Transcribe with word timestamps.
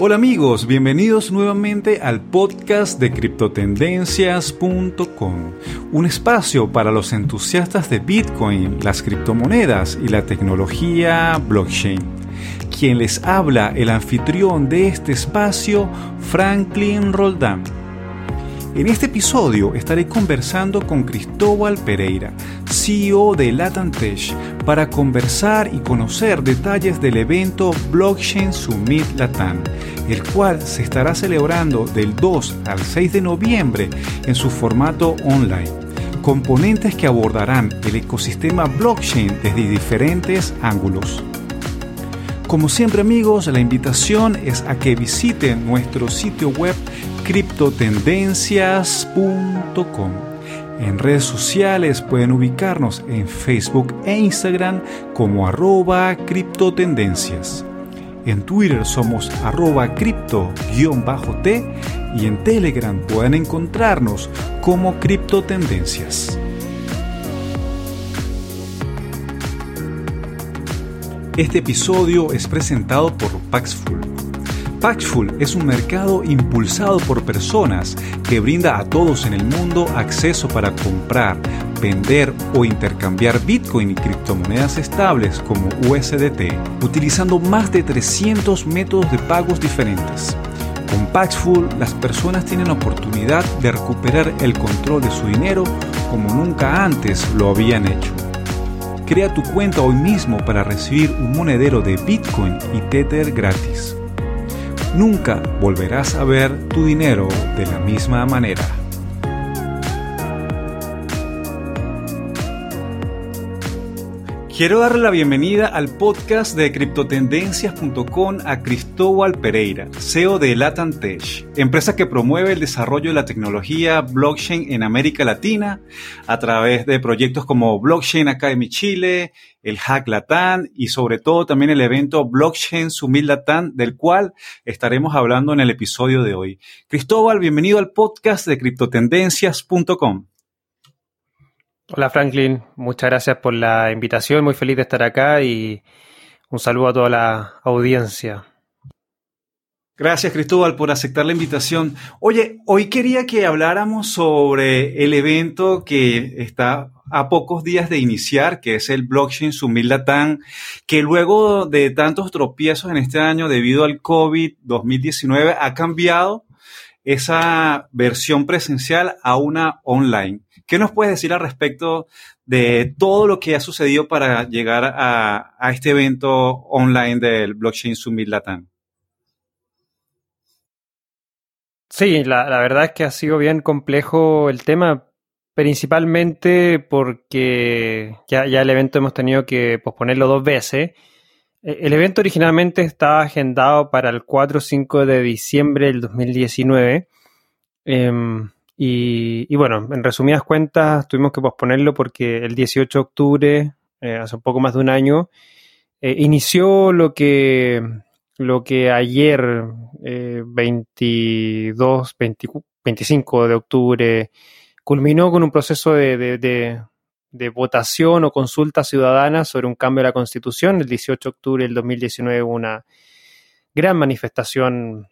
Hola 0.00 0.16
amigos, 0.16 0.66
bienvenidos 0.66 1.30
nuevamente 1.30 2.02
al 2.02 2.20
podcast 2.20 2.98
de 2.98 3.12
criptotendencias.com, 3.12 5.52
un 5.92 6.04
espacio 6.04 6.72
para 6.72 6.90
los 6.90 7.12
entusiastas 7.12 7.88
de 7.90 8.00
Bitcoin, 8.00 8.80
las 8.82 9.04
criptomonedas 9.04 9.96
y 10.02 10.08
la 10.08 10.26
tecnología 10.26 11.40
blockchain. 11.46 12.00
Quien 12.76 12.98
les 12.98 13.22
habla, 13.22 13.72
el 13.76 13.88
anfitrión 13.88 14.68
de 14.68 14.88
este 14.88 15.12
espacio, 15.12 15.88
Franklin 16.18 17.12
Roldán. 17.12 17.62
En 18.74 18.88
este 18.88 19.06
episodio 19.06 19.72
estaré 19.76 20.08
conversando 20.08 20.84
con 20.84 21.04
Cristóbal 21.04 21.78
Pereira, 21.78 22.32
CEO 22.68 23.36
de 23.36 23.52
Latantech, 23.52 24.34
para 24.64 24.90
conversar 24.90 25.70
y 25.72 25.78
conocer 25.78 26.42
detalles 26.42 27.00
del 27.00 27.18
evento 27.18 27.70
Blockchain 27.92 28.52
Summit 28.52 29.04
Latam, 29.16 29.62
el 30.08 30.24
cual 30.24 30.60
se 30.60 30.82
estará 30.82 31.14
celebrando 31.14 31.84
del 31.84 32.16
2 32.16 32.56
al 32.66 32.80
6 32.80 33.12
de 33.12 33.20
noviembre 33.20 33.90
en 34.26 34.34
su 34.34 34.50
formato 34.50 35.14
online. 35.22 35.70
Componentes 36.20 36.96
que 36.96 37.06
abordarán 37.06 37.72
el 37.84 37.94
ecosistema 37.94 38.64
blockchain 38.64 39.38
desde 39.40 39.68
diferentes 39.68 40.52
ángulos. 40.62 41.22
Como 42.48 42.68
siempre 42.68 43.02
amigos, 43.02 43.46
la 43.46 43.60
invitación 43.60 44.34
es 44.34 44.62
a 44.62 44.76
que 44.80 44.96
visiten 44.96 45.64
nuestro 45.64 46.08
sitio 46.08 46.48
web 46.48 46.74
criptotendencias.com. 47.24 50.10
En 50.78 50.98
redes 50.98 51.24
sociales 51.24 52.02
pueden 52.02 52.32
ubicarnos 52.32 53.02
en 53.08 53.26
Facebook 53.26 53.94
e 54.04 54.18
Instagram 54.18 54.82
como 55.14 55.48
arroba 55.48 56.14
criptotendencias. 56.26 57.64
En 58.26 58.42
Twitter 58.42 58.84
somos 58.84 59.30
arroba 59.42 59.94
cripto-t 59.94 61.64
y 62.16 62.26
en 62.26 62.44
Telegram 62.44 63.00
pueden 63.00 63.34
encontrarnos 63.34 64.28
como 64.60 65.00
criptotendencias. 65.00 66.38
Este 71.36 71.58
episodio 71.58 72.32
es 72.32 72.46
presentado 72.46 73.12
por 73.16 73.32
Paxful. 73.50 74.23
Paxful 74.84 75.34
es 75.40 75.54
un 75.54 75.64
mercado 75.64 76.22
impulsado 76.22 76.98
por 76.98 77.22
personas 77.22 77.96
que 78.28 78.38
brinda 78.38 78.76
a 78.76 78.84
todos 78.84 79.24
en 79.24 79.32
el 79.32 79.42
mundo 79.42 79.86
acceso 79.96 80.46
para 80.46 80.72
comprar, 80.76 81.38
vender 81.80 82.34
o 82.54 82.66
intercambiar 82.66 83.40
Bitcoin 83.46 83.92
y 83.92 83.94
criptomonedas 83.94 84.76
estables 84.76 85.42
como 85.48 85.70
USDT, 85.88 86.82
utilizando 86.84 87.38
más 87.38 87.72
de 87.72 87.82
300 87.82 88.66
métodos 88.66 89.10
de 89.10 89.16
pagos 89.20 89.58
diferentes. 89.58 90.36
Con 90.90 91.06
Paxful, 91.06 91.66
las 91.78 91.94
personas 91.94 92.44
tienen 92.44 92.68
oportunidad 92.68 93.42
de 93.60 93.72
recuperar 93.72 94.34
el 94.42 94.52
control 94.52 95.00
de 95.00 95.10
su 95.10 95.26
dinero 95.26 95.64
como 96.10 96.28
nunca 96.34 96.84
antes 96.84 97.26
lo 97.36 97.48
habían 97.48 97.86
hecho. 97.86 98.12
Crea 99.06 99.32
tu 99.32 99.42
cuenta 99.44 99.80
hoy 99.80 99.94
mismo 99.94 100.36
para 100.44 100.62
recibir 100.62 101.10
un 101.12 101.32
monedero 101.32 101.80
de 101.80 101.96
Bitcoin 101.96 102.58
y 102.74 102.82
Tether 102.90 103.32
gratis. 103.32 103.93
Nunca 104.94 105.42
volverás 105.60 106.14
a 106.14 106.22
ver 106.22 106.68
tu 106.68 106.86
dinero 106.86 107.28
de 107.56 107.66
la 107.66 107.80
misma 107.80 108.24
manera. 108.26 108.62
Quiero 114.56 114.78
darle 114.78 115.02
la 115.02 115.10
bienvenida 115.10 115.66
al 115.66 115.88
podcast 115.88 116.56
de 116.56 116.70
criptotendencias.com 116.70 118.38
a 118.44 118.62
Cristóbal 118.62 119.32
Pereira, 119.40 119.88
CEO 119.98 120.38
de 120.38 120.54
Latantech, 120.54 121.44
empresa 121.56 121.96
que 121.96 122.06
promueve 122.06 122.52
el 122.52 122.60
desarrollo 122.60 123.10
de 123.10 123.14
la 123.14 123.24
tecnología 123.24 124.00
blockchain 124.02 124.72
en 124.72 124.84
América 124.84 125.24
Latina 125.24 125.80
a 126.28 126.38
través 126.38 126.86
de 126.86 127.00
proyectos 127.00 127.46
como 127.46 127.80
Blockchain 127.80 128.28
Academy 128.28 128.68
Chile, 128.68 129.32
el 129.64 129.76
Hack 129.76 130.06
Latam 130.06 130.68
y 130.72 130.86
sobre 130.86 131.18
todo 131.18 131.46
también 131.46 131.72
el 131.72 131.80
evento 131.80 132.24
Blockchain 132.24 132.92
Summit 132.92 133.24
Latam, 133.24 133.72
del 133.74 133.96
cual 133.96 134.34
estaremos 134.64 135.16
hablando 135.16 135.52
en 135.52 135.58
el 135.58 135.70
episodio 135.70 136.22
de 136.22 136.36
hoy. 136.36 136.60
Cristóbal, 136.86 137.40
bienvenido 137.40 137.80
al 137.80 137.90
podcast 137.90 138.46
de 138.46 138.56
criptotendencias.com. 138.56 140.26
Hola 141.92 142.08
Franklin, 142.08 142.62
muchas 142.76 143.10
gracias 143.10 143.36
por 143.38 143.52
la 143.52 143.92
invitación, 143.92 144.42
muy 144.42 144.54
feliz 144.54 144.76
de 144.76 144.82
estar 144.82 145.02
acá 145.02 145.42
y 145.42 145.82
un 146.48 146.58
saludo 146.58 146.88
a 146.88 146.92
toda 146.94 147.10
la 147.10 147.54
audiencia. 147.62 148.46
Gracias 149.94 150.32
Cristóbal 150.32 150.76
por 150.76 150.90
aceptar 150.90 151.26
la 151.26 151.32
invitación. 151.32 151.94
Oye, 152.20 152.56
hoy 152.64 152.86
quería 152.86 153.26
que 153.26 153.44
habláramos 153.44 154.10
sobre 154.10 155.04
el 155.04 155.12
evento 155.12 155.84
que 155.84 156.36
está 156.38 156.90
a 157.10 157.28
pocos 157.28 157.62
días 157.62 157.90
de 157.90 157.98
iniciar, 157.98 158.62
que 158.62 158.76
es 158.76 158.88
el 158.88 159.02
Blockchain 159.02 159.52
Summit 159.52 159.84
Latam, 159.84 160.38
que 160.86 161.02
luego 161.02 161.66
de 161.66 161.90
tantos 161.90 162.30
tropiezos 162.30 162.90
en 162.90 162.96
este 162.96 163.20
año 163.20 163.46
debido 163.50 163.84
al 163.84 164.00
COVID-2019 164.00 165.54
ha 165.60 165.74
cambiado 165.74 166.46
esa 167.04 167.90
versión 167.92 168.46
presencial 168.46 169.16
a 169.22 169.36
una 169.36 169.80
online. 169.84 170.43
¿Qué 170.66 170.78
nos 170.78 170.92
puedes 170.92 171.12
decir 171.12 171.32
al 171.32 171.40
respecto 171.40 172.06
de 172.46 172.94
todo 172.98 173.26
lo 173.26 173.38
que 173.38 173.54
ha 173.54 173.60
sucedido 173.60 174.08
para 174.08 174.48
llegar 174.48 174.84
a, 174.84 175.70
este 175.70 175.90
evento 175.90 176.30
online 176.30 177.20
del 177.20 177.54
Blockchain 177.54 177.96
Summit 177.96 178.28
Latam? 178.28 178.68
Sí, 181.90 182.24
la, 182.24 182.44
verdad 182.58 182.84
es 182.84 182.92
que 182.92 183.04
ha 183.04 183.10
sido 183.10 183.38
bien 183.38 183.60
complejo 183.60 184.48
el 184.48 184.64
tema, 184.64 185.10
principalmente 185.54 186.78
porque 186.78 188.16
ya, 188.26 188.44
el 188.44 188.70
evento 188.70 188.98
hemos 188.98 189.14
tenido 189.14 189.46
que 189.46 189.78
posponerlo 189.78 190.26
dos 190.26 190.42
veces. 190.42 190.92
E, 191.62 191.78
el 191.82 191.92
evento 191.92 192.22
originalmente 192.22 192.82
estaba 192.82 193.22
agendado 193.22 193.90
para 193.90 194.08
el 194.08 194.24
4 194.24 194.58
o 194.58 194.60
5 194.60 195.06
de 195.06 195.22
diciembre 195.22 195.86
del 195.86 196.00
2019. 196.00 197.08
Y, 198.76 199.54
bueno, 199.54 199.88
en 199.92 200.02
resumidas 200.02 200.42
cuentas, 200.42 201.06
tuvimos 201.06 201.32
que 201.32 201.40
posponerlo 201.40 201.94
porque 201.94 202.38
el 202.38 202.54
18 202.54 202.98
de 202.98 203.02
octubre, 203.02 203.74
eh, 204.00 204.16
hace 204.16 204.36
un 204.36 204.42
poco 204.42 204.60
más 204.60 204.74
de 204.74 204.80
un 204.80 204.88
año, 204.88 205.30
eh, 206.00 206.14
inició 206.18 206.92
lo 206.92 207.14
que, 207.14 207.82
lo 208.36 208.64
que 208.64 208.90
ayer, 208.90 209.64
22, 210.00 212.16
eh, 212.18 212.34
25 212.84 213.48
de 213.48 213.54
octubre, 213.54 214.30
culminó 214.82 215.30
con 215.30 215.44
un 215.44 215.52
proceso 215.52 215.94
de, 215.94 216.38
de, 216.38 216.82
votación 217.50 218.24
o 218.24 218.30
consulta 218.30 218.84
ciudadana 218.84 219.44
sobre 219.44 219.66
un 219.66 219.74
cambio 219.76 220.02
de 220.02 220.08
la 220.08 220.12
Constitución. 220.12 220.80
El 220.80 220.86
18 220.86 221.28
de 221.28 221.30
octubre 221.30 221.64
del 221.64 221.74
2019 221.74 222.42
hubo 222.42 222.54
una 222.54 222.84
gran 223.74 223.96
manifestación 223.96 225.08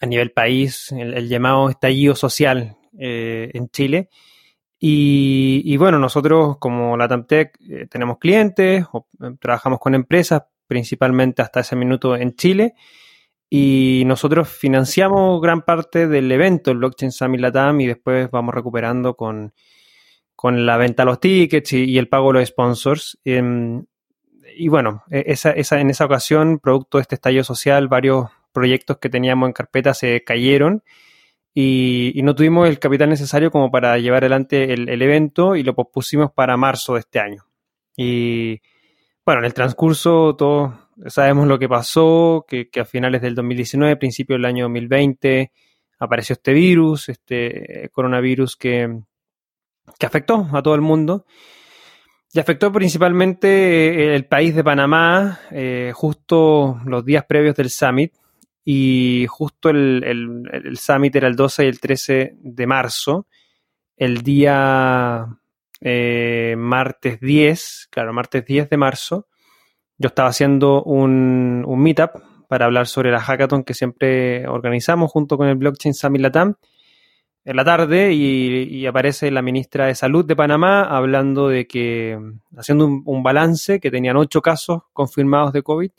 a 0.00 0.06
nivel 0.06 0.32
país, 0.32 0.90
el, 0.92 1.28
llamado 1.28 1.68
estallido 1.68 2.14
social 2.14 2.76
eh, 2.98 3.50
en 3.52 3.68
Chile. 3.68 4.08
Y, 4.82 5.76
bueno, 5.76 5.98
nosotros 5.98 6.56
como 6.58 6.96
la 6.96 7.06
TAMTEC 7.06 7.58
eh, 7.68 7.86
tenemos 7.86 8.16
clientes, 8.18 8.86
o, 8.92 9.06
eh, 9.22 9.36
trabajamos 9.38 9.78
con 9.78 9.94
empresas, 9.94 10.44
principalmente 10.66 11.42
hasta 11.42 11.60
ese 11.60 11.76
minuto 11.76 12.16
en 12.16 12.34
Chile, 12.34 12.74
y 13.50 14.04
nosotros 14.06 14.48
financiamos 14.48 15.42
gran 15.42 15.62
parte 15.62 16.06
del 16.08 16.32
evento, 16.32 16.70
el 16.70 16.78
Blockchain 16.78 17.12
Summit 17.12 17.42
Latam, 17.42 17.78
y 17.82 17.88
después 17.88 18.30
vamos 18.30 18.54
recuperando 18.54 19.14
con, 19.16 19.52
la 20.42 20.78
venta 20.78 21.02
de 21.02 21.06
los 21.06 21.20
tickets 21.20 21.74
y, 21.74 21.98
el 21.98 22.08
pago 22.08 22.32
de 22.32 22.40
los 22.40 22.48
sponsors. 22.48 23.18
Em, 23.22 23.84
y 24.56 24.68
bueno, 24.68 25.04
e, 25.10 25.24
esa, 25.26 25.50
esa, 25.50 25.78
en 25.78 25.90
esa 25.90 26.06
ocasión, 26.06 26.58
producto 26.58 26.96
de 26.96 27.02
este 27.02 27.16
estallido 27.16 27.44
social, 27.44 27.88
varios 27.88 28.30
proyectos 28.52 28.98
que 28.98 29.08
teníamos 29.08 29.48
en 29.48 29.52
carpeta 29.52 29.94
se 29.94 30.22
cayeron 30.24 30.82
y, 31.54 32.20
no 32.22 32.34
tuvimos 32.34 32.68
el 32.68 32.78
capital 32.78 33.08
necesario 33.08 33.50
como 33.50 33.70
para 33.70 33.98
llevar 33.98 34.22
adelante 34.22 34.72
el, 34.72 35.02
evento 35.02 35.56
y 35.56 35.62
lo 35.62 35.74
pospusimos 35.74 36.30
para 36.32 36.56
marzo 36.56 36.94
de 36.94 37.00
este 37.00 37.20
año. 37.20 37.44
Y 37.96 38.60
bueno, 39.24 39.40
en 39.40 39.46
el 39.46 39.54
transcurso 39.54 40.36
todos 40.36 40.72
sabemos 41.06 41.48
lo 41.48 41.58
que 41.58 41.68
pasó, 41.68 42.44
que, 42.48 42.68
a 42.80 42.84
finales 42.84 43.22
del 43.22 43.34
2019, 43.34 43.96
principio 43.96 44.36
del 44.36 44.44
año 44.44 44.64
2020, 44.64 45.52
apareció 45.98 46.34
este 46.34 46.52
virus, 46.52 47.08
este 47.08 47.90
coronavirus 47.92 48.56
que, 48.56 49.00
que 49.98 50.06
afectó 50.06 50.48
a 50.52 50.62
todo 50.62 50.74
el 50.74 50.80
mundo. 50.80 51.26
Y 52.32 52.38
afectó 52.38 52.70
principalmente 52.70 54.14
el 54.14 54.24
país 54.26 54.54
de 54.54 54.62
Panamá, 54.62 55.40
eh, 55.50 55.90
justo 55.92 56.80
los 56.84 57.04
días 57.04 57.24
previos 57.24 57.56
del 57.56 57.70
summit, 57.70 58.14
y 58.72 59.26
justo 59.26 59.68
el, 59.68 60.04
el, 60.04 60.78
summit 60.78 61.16
era 61.16 61.26
el 61.26 61.34
12 61.34 61.64
y 61.64 61.66
el 61.66 61.80
13 61.80 62.36
de 62.38 62.66
marzo. 62.68 63.26
El 63.96 64.22
día 64.22 65.26
eh, 65.80 66.54
martes 66.56 67.18
10, 67.18 67.88
claro, 67.90 68.12
martes 68.12 68.44
10 68.44 68.70
de 68.70 68.76
marzo, 68.76 69.26
yo 69.98 70.06
estaba 70.06 70.28
haciendo 70.28 70.84
un, 70.84 71.64
un 71.66 71.82
meetup 71.82 72.12
para 72.48 72.66
hablar 72.66 72.86
sobre 72.86 73.10
la 73.10 73.18
hackathon 73.18 73.64
que 73.64 73.74
siempre 73.74 74.46
organizamos 74.46 75.10
junto 75.10 75.36
con 75.36 75.48
el 75.48 75.56
Blockchain 75.56 75.92
Summit 75.92 76.22
Latam 76.22 76.54
en 77.44 77.56
la 77.56 77.64
tarde 77.64 78.12
y, 78.12 78.86
aparece 78.86 79.32
la 79.32 79.42
ministra 79.42 79.86
de 79.86 79.96
Salud 79.96 80.24
de 80.24 80.36
Panamá 80.36 80.84
hablando 80.84 81.48
de 81.48 81.66
que, 81.66 82.16
haciendo 82.56 82.86
un, 82.86 83.22
balance, 83.24 83.80
que 83.80 83.90
tenían 83.90 84.16
ocho 84.16 84.40
casos 84.40 84.82
confirmados 84.92 85.52
de 85.52 85.64
COVID 85.64 85.90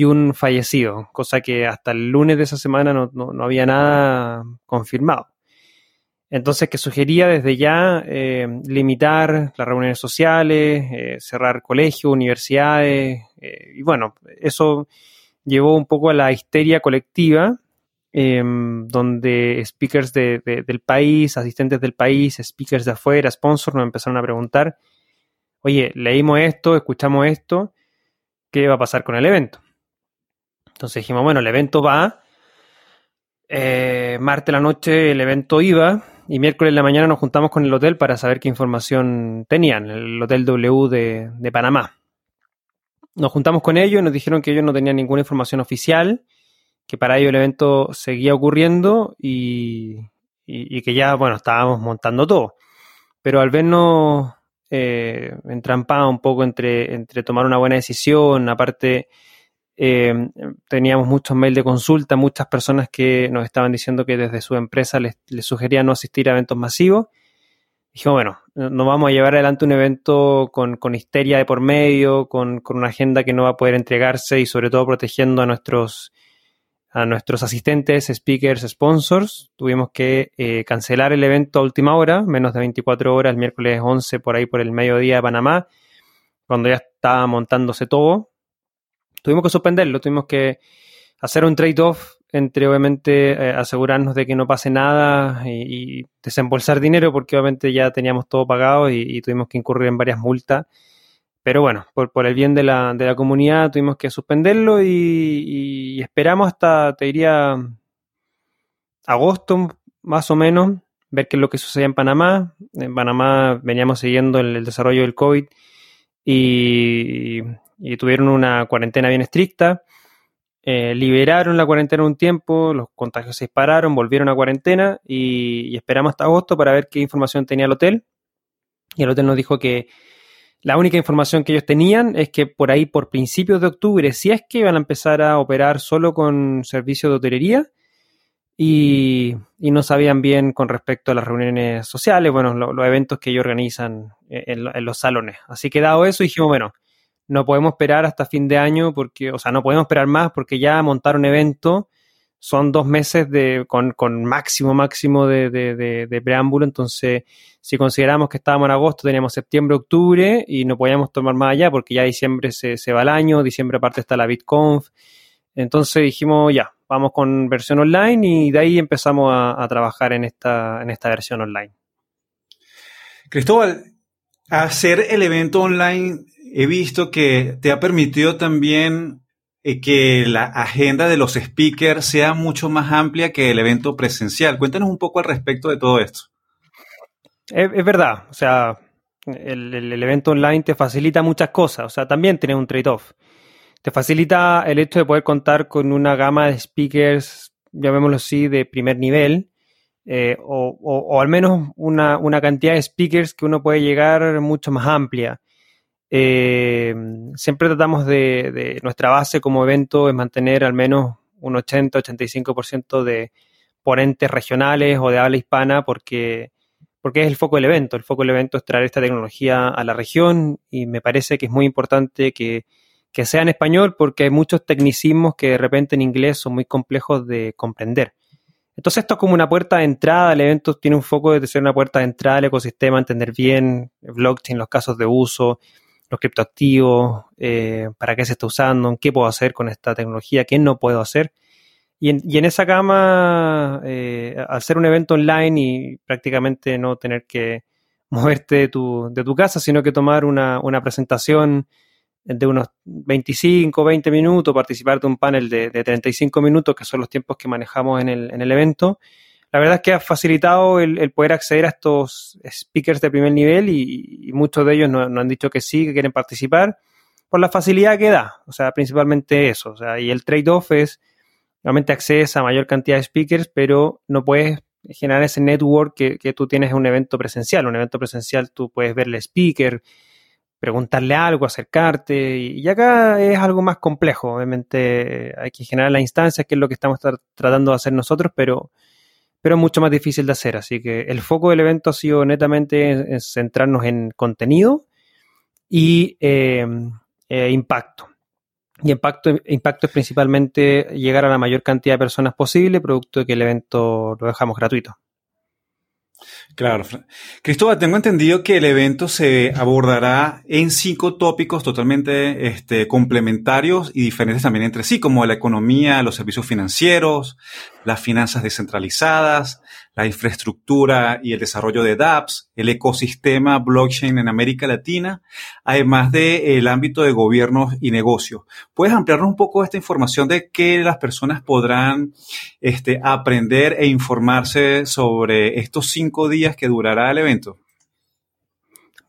y 0.00 0.04
un 0.04 0.34
fallecido, 0.34 1.08
cosa 1.12 1.40
que 1.40 1.66
hasta 1.66 1.90
el 1.90 2.10
lunes 2.10 2.36
de 2.36 2.44
esa 2.44 2.56
semana 2.56 2.92
no, 2.92 3.44
había 3.44 3.66
nada 3.66 4.44
confirmado. 4.66 5.28
Entonces, 6.30 6.68
que 6.68 6.78
sugería 6.78 7.26
desde 7.26 7.56
ya 7.56 8.02
eh, 8.06 8.46
limitar 8.66 9.52
las 9.56 9.68
reuniones 9.68 9.98
sociales, 9.98 10.84
eh, 10.92 11.16
cerrar 11.18 11.60
colegios, 11.62 12.12
universidades, 12.12 13.22
eh, 13.40 13.72
y 13.74 13.82
bueno, 13.82 14.14
eso 14.40 14.88
llevó 15.44 15.76
un 15.76 15.86
poco 15.86 16.10
a 16.10 16.14
la 16.14 16.30
histeria 16.30 16.80
colectiva 16.80 17.60
Em, 18.12 18.88
donde 18.88 19.62
speakers 19.64 20.12
del 20.12 20.80
país, 20.84 21.36
asistentes 21.36 21.80
del 21.80 21.94
país, 21.94 22.40
speakers 22.42 22.84
de 22.84 22.90
afuera, 22.92 23.30
sponsors 23.30 23.76
nos 23.76 23.84
empezaron 23.84 24.16
a 24.16 24.22
preguntar, 24.22 24.78
oye, 25.60 25.92
leímos 25.94 26.40
esto, 26.40 26.74
escuchamos 26.74 27.26
esto, 27.28 27.72
¿qué 28.50 28.66
va 28.66 28.74
a 28.74 28.78
pasar 28.78 29.04
con 29.04 29.14
el 29.14 29.26
evento? 29.26 29.60
Entonces 30.80 31.02
dijimos, 31.02 31.22
bueno, 31.22 31.40
el 31.40 31.46
evento 31.46 31.82
va, 31.82 32.22
eh, 33.46 34.16
martes 34.18 34.50
la 34.50 34.60
noche 34.60 35.10
el 35.10 35.20
evento 35.20 35.60
iba 35.60 36.02
y 36.26 36.38
miércoles 36.38 36.70
en 36.70 36.76
la 36.76 36.82
mañana 36.82 37.06
nos 37.06 37.18
juntamos 37.18 37.50
con 37.50 37.66
el 37.66 37.74
hotel 37.74 37.98
para 37.98 38.16
saber 38.16 38.40
qué 38.40 38.48
información 38.48 39.44
tenían, 39.46 39.90
el 39.90 40.22
Hotel 40.22 40.46
W 40.46 40.88
de, 40.88 41.52
Panamá. 41.52 41.98
Nos 43.14 43.30
juntamos 43.30 43.60
con 43.60 43.76
ellos 43.76 44.00
y 44.00 44.02
nos 44.02 44.12
dijeron 44.14 44.40
que 44.40 44.52
ellos 44.52 44.64
no 44.64 44.72
tenían 44.72 44.96
ninguna 44.96 45.20
información 45.20 45.60
oficial 45.60 46.22
que 46.86 46.96
para 46.96 47.18
ello 47.18 47.28
el 47.28 47.34
evento 47.34 47.90
seguía 47.92 48.32
ocurriendo 48.32 49.16
y, 49.18 50.08
que 50.46 50.94
ya, 50.94 51.14
bueno, 51.14 51.36
estábamos 51.36 51.78
montando 51.78 52.26
todo. 52.26 52.54
Pero 53.20 53.40
al 53.40 53.50
vernos 53.50 54.32
eh, 54.70 55.34
entrampados 55.46 56.08
un 56.08 56.20
poco 56.20 56.42
entre, 56.42 56.94
entre 56.94 57.22
tomar 57.22 57.44
una 57.44 57.58
buena 57.58 57.74
decisión, 57.74 58.48
aparte 58.48 59.08
eh, 59.82 60.12
teníamos 60.68 61.08
muchos 61.08 61.34
mails 61.34 61.56
de 61.56 61.64
consulta, 61.64 62.14
muchas 62.14 62.48
personas 62.48 62.90
que 62.90 63.30
nos 63.30 63.46
estaban 63.46 63.72
diciendo 63.72 64.04
que 64.04 64.18
desde 64.18 64.42
su 64.42 64.54
empresa 64.54 65.00
les, 65.00 65.16
sugerían 65.40 65.86
no 65.86 65.92
asistir 65.92 66.28
a 66.28 66.32
eventos 66.32 66.58
masivos. 66.58 67.06
Dijimos, 67.94 68.16
bueno, 68.16 68.38
no 68.54 68.84
vamos 68.84 69.08
a 69.08 69.12
llevar 69.12 69.32
adelante 69.32 69.64
un 69.64 69.72
evento 69.72 70.50
con, 70.52 70.76
con 70.76 70.94
histeria 70.94 71.38
de 71.38 71.46
por 71.46 71.62
medio, 71.62 72.28
con, 72.28 72.60
con, 72.60 72.76
una 72.76 72.88
agenda 72.88 73.24
que 73.24 73.32
no 73.32 73.44
va 73.44 73.50
a 73.50 73.56
poder 73.56 73.74
entregarse 73.74 74.38
y 74.38 74.44
sobre 74.44 74.68
todo 74.68 74.84
protegiendo 74.84 75.40
a 75.40 75.46
nuestros 75.46 76.12
a 76.90 77.06
nuestros 77.06 77.42
asistentes, 77.42 78.08
speakers, 78.12 78.68
sponsors. 78.68 79.50
Tuvimos 79.56 79.92
que 79.94 80.32
eh, 80.36 80.64
cancelar 80.64 81.14
el 81.14 81.24
evento 81.24 81.60
a 81.60 81.62
última 81.62 81.96
hora, 81.96 82.20
menos 82.20 82.52
de 82.52 82.60
24 82.60 83.14
horas, 83.14 83.30
el 83.30 83.38
miércoles 83.38 83.80
11 83.82 84.20
por 84.20 84.36
ahí 84.36 84.44
por 84.44 84.60
el 84.60 84.72
mediodía 84.72 85.16
de 85.16 85.22
Panamá, 85.22 85.68
cuando 86.46 86.68
ya 86.68 86.76
estaba 86.76 87.26
montándose 87.26 87.86
todo. 87.86 88.29
Tuvimos 89.22 89.42
que 89.42 89.50
suspenderlo, 89.50 90.00
tuvimos 90.00 90.26
que 90.26 90.58
hacer 91.20 91.44
un 91.44 91.54
trade-off 91.56 92.14
entre 92.32 92.68
obviamente 92.68 93.32
eh, 93.32 93.52
asegurarnos 93.52 94.14
de 94.14 94.24
que 94.24 94.36
no 94.36 94.46
pase 94.46 94.70
nada 94.70 95.42
y, 95.46 96.04
desembolsar 96.22 96.80
dinero 96.80 97.12
porque 97.12 97.36
obviamente 97.36 97.72
ya 97.72 97.90
teníamos 97.90 98.28
todo 98.28 98.46
pagado 98.46 98.90
y 98.90 99.20
tuvimos 99.22 99.48
que 99.48 99.58
incurrir 99.58 99.88
en 99.88 99.98
varias 99.98 100.18
multas 100.18 100.66
pero 101.42 101.62
bueno, 101.62 101.86
por, 101.94 102.12
por 102.12 102.26
el 102.26 102.34
bien 102.34 102.54
de 102.54 102.62
la, 102.62 102.92
de 102.94 103.06
la, 103.06 103.14
comunidad 103.14 103.70
tuvimos 103.70 103.96
que 103.96 104.10
suspenderlo 104.10 104.82
y, 104.82 106.00
esperamos 106.02 106.48
hasta, 106.48 106.94
te 106.96 107.06
diría, 107.06 107.56
agosto 109.06 109.78
más 110.02 110.30
o 110.30 110.36
menos, 110.36 110.78
ver 111.10 111.28
qué 111.28 111.36
es 111.36 111.40
lo 111.40 111.48
que 111.50 111.58
sucede 111.58 111.84
en 111.84 111.94
Panamá. 111.94 112.54
En 112.74 112.94
Panamá 112.94 113.60
veníamos 113.62 114.00
siguiendo 114.00 114.38
el, 114.38 114.64
desarrollo 114.64 115.02
del 115.02 115.14
COVID 115.14 115.46
y, 116.24 117.40
tuvieron 117.98 118.28
una 118.28 118.66
cuarentena 118.66 119.08
bien 119.08 119.22
estricta. 119.22 119.82
Eh, 120.62 120.94
liberaron 120.94 121.56
la 121.56 121.64
cuarentena 121.64 122.04
un 122.04 122.16
tiempo, 122.16 122.74
los 122.74 122.88
contagios 122.94 123.36
se 123.36 123.46
dispararon, 123.46 123.94
volvieron 123.94 124.28
a 124.28 124.34
cuarentena 124.34 125.00
y 125.06 125.74
esperamos 125.74 126.10
hasta 126.10 126.24
agosto 126.24 126.56
para 126.56 126.72
ver 126.72 126.88
qué 126.90 127.00
información 127.00 127.46
tenía 127.46 127.64
el 127.64 127.72
hotel. 127.72 128.04
Y 128.94 129.04
el 129.04 129.10
hotel 129.10 129.26
nos 129.26 129.36
dijo 129.36 129.58
que 129.58 129.88
la 130.62 130.76
única 130.76 130.98
información 130.98 131.42
que 131.42 131.52
ellos 131.52 131.64
tenían 131.64 132.16
es 132.16 132.28
que 132.28 132.46
por 132.46 132.70
ahí, 132.70 132.84
por 132.84 133.08
principios 133.08 133.62
de 133.62 133.68
octubre, 133.68 134.12
si 134.12 134.30
es 134.30 134.42
que 134.48 134.58
iban 134.58 134.74
a 134.74 134.78
empezar 134.78 135.22
a 135.22 135.38
operar 135.38 135.80
solo 135.80 136.12
con 136.12 136.62
servicios 136.64 137.10
de 137.10 137.16
hotelería 137.16 137.66
y, 138.56 139.36
no 139.58 139.82
sabían 139.82 140.20
bien 140.20 140.52
con 140.52 140.68
respecto 140.68 141.12
a 141.12 141.14
las 141.14 141.24
reuniones 141.24 141.88
sociales, 141.88 142.30
bueno, 142.30 142.52
los 142.52 142.86
eventos 142.86 143.18
que 143.18 143.30
ellos 143.30 143.40
organizan 143.40 144.10
en, 144.28 144.66
en, 144.74 144.84
los 144.84 144.98
salones. 144.98 145.38
Así 145.48 145.70
que 145.70 145.80
dado 145.80 146.04
eso, 146.04 146.22
dijimos, 146.24 146.48
bueno, 146.48 146.74
no 147.30 147.44
podemos 147.44 147.74
esperar 147.74 148.04
hasta 148.04 148.26
fin 148.26 148.48
de 148.48 148.58
año 148.58 148.92
porque, 148.92 149.30
o 149.30 149.38
sea, 149.38 149.52
no 149.52 149.62
podemos 149.62 149.84
esperar 149.84 150.08
más 150.08 150.32
porque 150.32 150.58
ya 150.58 150.82
montaron 150.82 151.24
evento 151.24 151.88
son 152.40 152.72
dos 152.72 152.86
meses 152.86 153.30
de, 153.30 153.66
con, 153.68 153.92
con 153.92 154.24
máximo, 154.24 154.72
máximo 154.72 155.26
de, 155.26 155.50
de, 155.50 156.06
de, 156.06 156.22
preámbulo. 156.22 156.64
Entonces, 156.64 157.24
si 157.60 157.76
consideramos 157.76 158.30
que 158.30 158.38
estábamos 158.38 158.66
en 158.66 158.72
agosto, 158.72 159.06
teníamos 159.06 159.34
septiembre, 159.34 159.76
octubre 159.76 160.44
y 160.48 160.64
no 160.64 160.76
podíamos 160.76 161.12
tomar 161.12 161.34
más 161.34 161.52
allá 161.52 161.70
porque 161.70 161.94
ya 161.94 162.02
diciembre 162.02 162.50
se, 162.50 162.78
se 162.78 162.92
va 162.94 163.02
el 163.02 163.10
año, 163.10 163.42
diciembre 163.42 163.76
aparte 163.76 164.00
está 164.00 164.16
la 164.16 164.26
BitConf. 164.26 164.88
Entonces 165.54 166.02
dijimos, 166.02 166.52
ya, 166.54 166.72
vamos 166.88 167.12
con 167.12 167.48
versión 167.50 167.80
online 167.80 168.26
y 168.26 168.50
de 168.50 168.58
ahí 168.58 168.78
empezamos 168.78 169.30
a, 169.32 169.62
a 169.62 169.68
trabajar 169.68 170.14
en 170.14 170.24
esta, 170.24 170.80
en 170.82 170.88
esta 170.88 171.10
versión 171.10 171.42
online. 171.42 171.74
Cristóbal, 173.28 173.84
hacer 174.48 175.06
el 175.10 175.22
evento 175.22 175.60
online 175.60 176.24
he 176.52 176.66
visto 176.66 177.10
que 177.10 177.58
te 177.60 177.72
ha 177.72 177.80
permitido 177.80 178.36
también 178.36 179.22
eh, 179.62 179.80
que 179.80 180.24
la 180.26 180.44
agenda 180.44 181.08
de 181.08 181.16
los 181.16 181.34
speakers 181.34 182.06
sea 182.06 182.34
mucho 182.34 182.68
más 182.68 182.92
amplia 182.92 183.32
que 183.32 183.50
el 183.50 183.58
evento 183.58 183.96
presencial. 183.96 184.58
Cuéntanos 184.58 184.88
un 184.88 184.98
poco 184.98 185.18
al 185.18 185.26
respecto 185.26 185.68
de 185.68 185.76
todo 185.76 185.98
esto. 185.98 186.20
Es, 187.48 187.84
verdad, 187.84 188.24
o 188.30 188.32
sea, 188.32 188.78
el, 189.26 190.02
evento 190.02 190.30
online 190.30 190.62
te 190.62 190.74
facilita 190.74 191.20
muchas 191.20 191.50
cosas, 191.50 191.86
o 191.86 191.88
sea, 191.88 192.06
también 192.06 192.38
tiene 192.38 192.54
un 192.54 192.66
trade-off. 192.66 193.12
Te 193.82 193.90
facilita 193.90 194.62
el 194.66 194.78
hecho 194.78 195.00
de 195.00 195.04
poder 195.04 195.24
contar 195.24 195.66
con 195.66 195.92
una 195.92 196.14
gama 196.14 196.46
de 196.46 196.58
speakers, 196.58 197.52
llamémoslo 197.72 198.16
así, 198.16 198.46
de 198.46 198.66
primer 198.66 198.98
nivel, 198.98 199.50
eh, 200.06 200.36
o, 200.42 201.20
al 201.20 201.28
menos 201.28 201.70
una, 201.76 202.40
cantidad 202.40 202.74
de 202.74 202.82
speakers 202.82 203.34
que 203.34 203.46
uno 203.46 203.62
puede 203.62 203.80
llegar 203.80 204.40
mucho 204.40 204.70
más 204.70 204.86
amplia. 204.86 205.40
Eh, 206.10 206.94
siempre 207.36 207.68
tratamos 207.68 208.04
de, 208.04 208.80
nuestra 208.82 209.10
base 209.10 209.40
como 209.40 209.62
evento 209.62 210.08
es 210.08 210.14
mantener 210.14 210.64
al 210.64 210.72
menos 210.72 211.16
un 211.40 211.54
80-85% 211.54 213.04
de 213.04 213.32
ponentes 213.82 214.30
regionales 214.30 214.98
o 215.00 215.10
de 215.10 215.18
habla 215.18 215.36
hispana 215.36 215.84
porque, 215.84 216.52
porque 217.00 217.22
es 217.22 217.28
el 217.28 217.36
foco 217.36 217.56
del 217.56 217.66
evento. 217.66 217.96
El 217.96 218.02
foco 218.02 218.22
del 218.22 218.30
evento 218.30 218.58
es 218.58 218.64
traer 218.64 218.84
esta 218.84 219.00
tecnología 219.00 219.68
a 219.68 219.84
la 219.84 219.94
región 219.94 220.58
y 220.68 220.86
me 220.86 221.00
parece 221.00 221.38
que 221.38 221.46
es 221.46 221.52
muy 221.52 221.64
importante 221.64 222.32
que, 222.32 222.66
que 223.12 223.24
sea 223.24 223.42
en 223.42 223.48
español 223.48 223.94
porque 223.96 224.24
hay 224.24 224.30
muchos 224.30 224.66
tecnicismos 224.66 225.34
que 225.36 225.50
de 225.50 225.58
repente 225.58 225.94
en 225.94 226.02
inglés 226.02 226.38
son 226.38 226.54
muy 226.54 226.64
complejos 226.64 227.26
de 227.26 227.54
comprender. 227.56 228.14
Entonces 228.76 229.02
esto 229.02 229.14
es 229.14 229.20
como 229.20 229.34
una 229.34 229.48
puerta 229.48 229.78
de 229.78 229.84
entrada, 229.84 230.32
el 230.32 230.40
evento 230.40 230.74
tiene 230.74 230.96
un 230.96 231.02
foco 231.02 231.38
de 231.38 231.46
ser 231.46 231.60
una 231.60 231.74
puerta 231.74 231.98
de 231.98 232.06
entrada 232.06 232.38
al 232.38 232.44
ecosistema, 232.44 232.98
entender 232.98 233.32
bien 233.32 233.90
blockchain, 234.00 234.58
los 234.58 234.68
casos 234.68 234.96
de 234.96 235.06
uso, 235.06 235.60
los 236.10 236.20
criptoactivos, 236.20 237.26
eh, 237.38 237.88
para 237.96 238.16
qué 238.16 238.24
se 238.24 238.32
está 238.32 238.46
usando, 238.46 238.98
qué 239.00 239.12
puedo 239.12 239.28
hacer 239.28 239.54
con 239.54 239.68
esta 239.68 239.94
tecnología, 239.94 240.44
qué 240.44 240.58
no 240.58 240.78
puedo 240.78 241.00
hacer. 241.00 241.32
Y 242.00 242.10
en, 242.10 242.20
y 242.24 242.38
en 242.38 242.46
esa 242.46 242.64
gama, 242.64 243.80
eh, 243.84 244.36
al 244.48 244.60
ser 244.62 244.76
un 244.76 244.86
evento 244.86 245.14
online 245.14 245.60
y 245.60 245.96
prácticamente 245.98 246.78
no 246.78 246.96
tener 246.96 247.26
que 247.26 247.64
moverte 248.10 248.56
de 248.56 248.68
tu, 248.68 249.08
de 249.12 249.22
tu 249.22 249.34
casa, 249.36 249.60
sino 249.60 249.82
que 249.82 249.92
tomar 249.92 250.24
una, 250.24 250.60
una, 250.60 250.82
presentación 250.82 251.68
de 252.24 252.46
unos 252.46 252.68
25, 252.84 253.84
20 253.84 254.10
minutos, 254.10 254.52
participar 254.52 255.00
de 255.00 255.06
un 255.06 255.16
panel 255.16 255.48
de, 255.48 255.70
de 255.70 255.84
35 255.84 256.42
minutos, 256.42 256.74
que 256.74 256.84
son 256.84 257.00
los 257.00 257.08
tiempos 257.08 257.36
que 257.36 257.48
manejamos 257.48 258.00
en 258.00 258.08
el, 258.08 258.34
en 258.34 258.42
el 258.42 258.50
evento, 258.50 258.98
la 259.52 259.58
verdad 259.58 259.76
es 259.76 259.80
que 259.82 259.92
ha 259.92 260.00
facilitado 260.00 260.80
el, 260.80 261.10
poder 261.12 261.32
acceder 261.32 261.64
a 261.66 261.70
estos 261.70 262.38
speakers 262.48 263.00
de 263.00 263.10
primer 263.10 263.32
nivel 263.32 263.68
y, 263.68 264.30
muchos 264.32 264.64
de 264.64 264.74
ellos 264.74 264.88
nos, 264.88 265.06
han 265.06 265.28
dicho 265.28 265.50
que 265.50 265.60
sí, 265.60 265.86
que 265.86 265.92
quieren 265.92 266.12
participar 266.12 266.78
por 267.28 267.40
la 267.40 267.48
facilidad 267.48 267.98
que 267.98 268.10
da, 268.10 268.42
o 268.46 268.52
sea, 268.52 268.72
principalmente 268.72 269.48
eso, 269.50 269.70
o 269.70 269.76
sea, 269.76 270.00
y 270.00 270.10
el 270.10 270.24
trade-off 270.24 270.72
es, 270.72 271.00
realmente 271.62 271.92
accedes 271.92 272.36
a 272.36 272.42
mayor 272.42 272.66
cantidad 272.66 272.96
de 272.96 273.04
speakers, 273.04 273.48
pero 273.48 274.02
no 274.08 274.24
puedes 274.24 274.58
generar 274.88 275.22
ese 275.22 275.40
network 275.40 275.94
que, 275.94 276.18
que, 276.18 276.32
tú 276.32 276.46
tienes 276.46 276.70
en 276.70 276.76
un 276.76 276.86
evento 276.86 277.18
presencial. 277.18 277.66
Un 277.66 277.76
evento 277.76 277.98
presencial 277.98 278.50
tú 278.50 278.70
puedes 278.70 278.94
ver 278.94 279.08
el 279.08 279.14
speaker, 279.16 279.82
preguntarle 280.58 281.14
algo, 281.14 281.46
acercarte. 281.46 282.38
Y, 282.38 282.68
acá 282.68 283.20
es 283.20 283.38
algo 283.38 283.62
más 283.62 283.78
complejo. 283.78 284.34
Obviamente 284.34 285.34
hay 285.38 285.50
que 285.50 285.64
generar 285.64 285.90
las 285.90 286.02
instancias, 286.02 286.46
que 286.46 286.54
es 286.54 286.58
lo 286.58 286.68
que 286.68 286.74
estamos 286.74 286.98
tratando 287.34 287.72
de 287.72 287.76
hacer 287.76 287.92
nosotros, 287.92 288.32
pero, 288.34 288.70
pero 289.40 289.54
es 289.54 289.60
mucho 289.60 289.80
más 289.80 289.90
difícil 289.90 290.26
de 290.26 290.32
hacer. 290.32 290.56
Así 290.56 290.82
que 290.82 291.02
el 291.02 291.20
foco 291.20 291.50
del 291.50 291.60
evento 291.60 291.90
ha 291.90 291.92
sido 291.92 292.24
netamente 292.24 293.18
centrarnos 293.20 293.84
en 293.84 294.10
contenido 294.14 294.86
y 295.68 296.16
eh, 296.20 296.66
eh, 297.28 297.50
impacto. 297.50 298.08
Y 298.82 298.92
impacto, 298.92 299.30
impacto 299.46 299.86
es 299.86 299.92
principalmente 299.92 300.88
llegar 300.94 301.24
a 301.24 301.28
la 301.28 301.38
mayor 301.38 301.62
cantidad 301.62 301.94
de 301.94 301.98
personas 301.98 302.34
posible, 302.34 302.80
producto 302.80 303.20
de 303.20 303.26
que 303.26 303.34
el 303.34 303.42
evento 303.42 304.16
lo 304.18 304.26
dejamos 304.26 304.56
gratuito. 304.56 304.98
Claro. 306.54 306.84
Cristóbal, 307.42 307.78
tengo 307.78 307.96
entendido 307.96 308.42
que 308.42 308.58
el 308.58 308.64
evento 308.64 309.08
se 309.08 309.52
abordará 309.56 310.42
en 310.46 310.70
cinco 310.70 311.16
tópicos 311.16 311.62
totalmente 311.62 312.48
este, 312.48 312.86
complementarios 312.86 313.90
y 313.94 314.02
diferentes 314.02 314.42
también 314.42 314.64
entre 314.64 314.82
sí, 314.82 315.00
como 315.00 315.24
la 315.24 315.34
economía, 315.34 316.02
los 316.02 316.16
servicios 316.16 316.46
financieros, 316.46 317.36
las 317.84 318.00
finanzas 318.00 318.42
descentralizadas, 318.42 319.62
la 319.94 320.06
infraestructura 320.06 321.20
y 321.22 321.32
el 321.32 321.40
desarrollo 321.40 321.82
de 321.82 321.96
dApps, 321.96 322.50
el 322.54 322.68
ecosistema 322.68 323.58
blockchain 323.58 324.18
en 324.18 324.28
América 324.28 324.66
Latina, 324.66 325.22
además 325.64 326.12
del 326.12 326.66
ámbito 326.68 327.02
de 327.02 327.12
gobiernos 327.12 327.74
y 327.80 327.90
negocios. 327.90 328.42
¿Puedes 328.74 328.94
ampliarnos 328.94 329.28
un 329.28 329.36
poco 329.36 329.64
esta 329.64 329.76
información 329.76 330.28
de 330.28 330.50
qué 330.50 330.78
las 330.82 330.98
personas 330.98 331.42
podrán 331.42 332.12
este, 332.60 333.00
aprender 333.02 333.76
e 333.78 333.86
informarse 333.86 334.86
sobre 334.86 335.58
estos 335.58 335.90
cinco 335.90 336.28
días 336.28 336.56
que 336.56 336.68
durará 336.68 337.10
el 337.10 337.18
evento? 337.18 337.58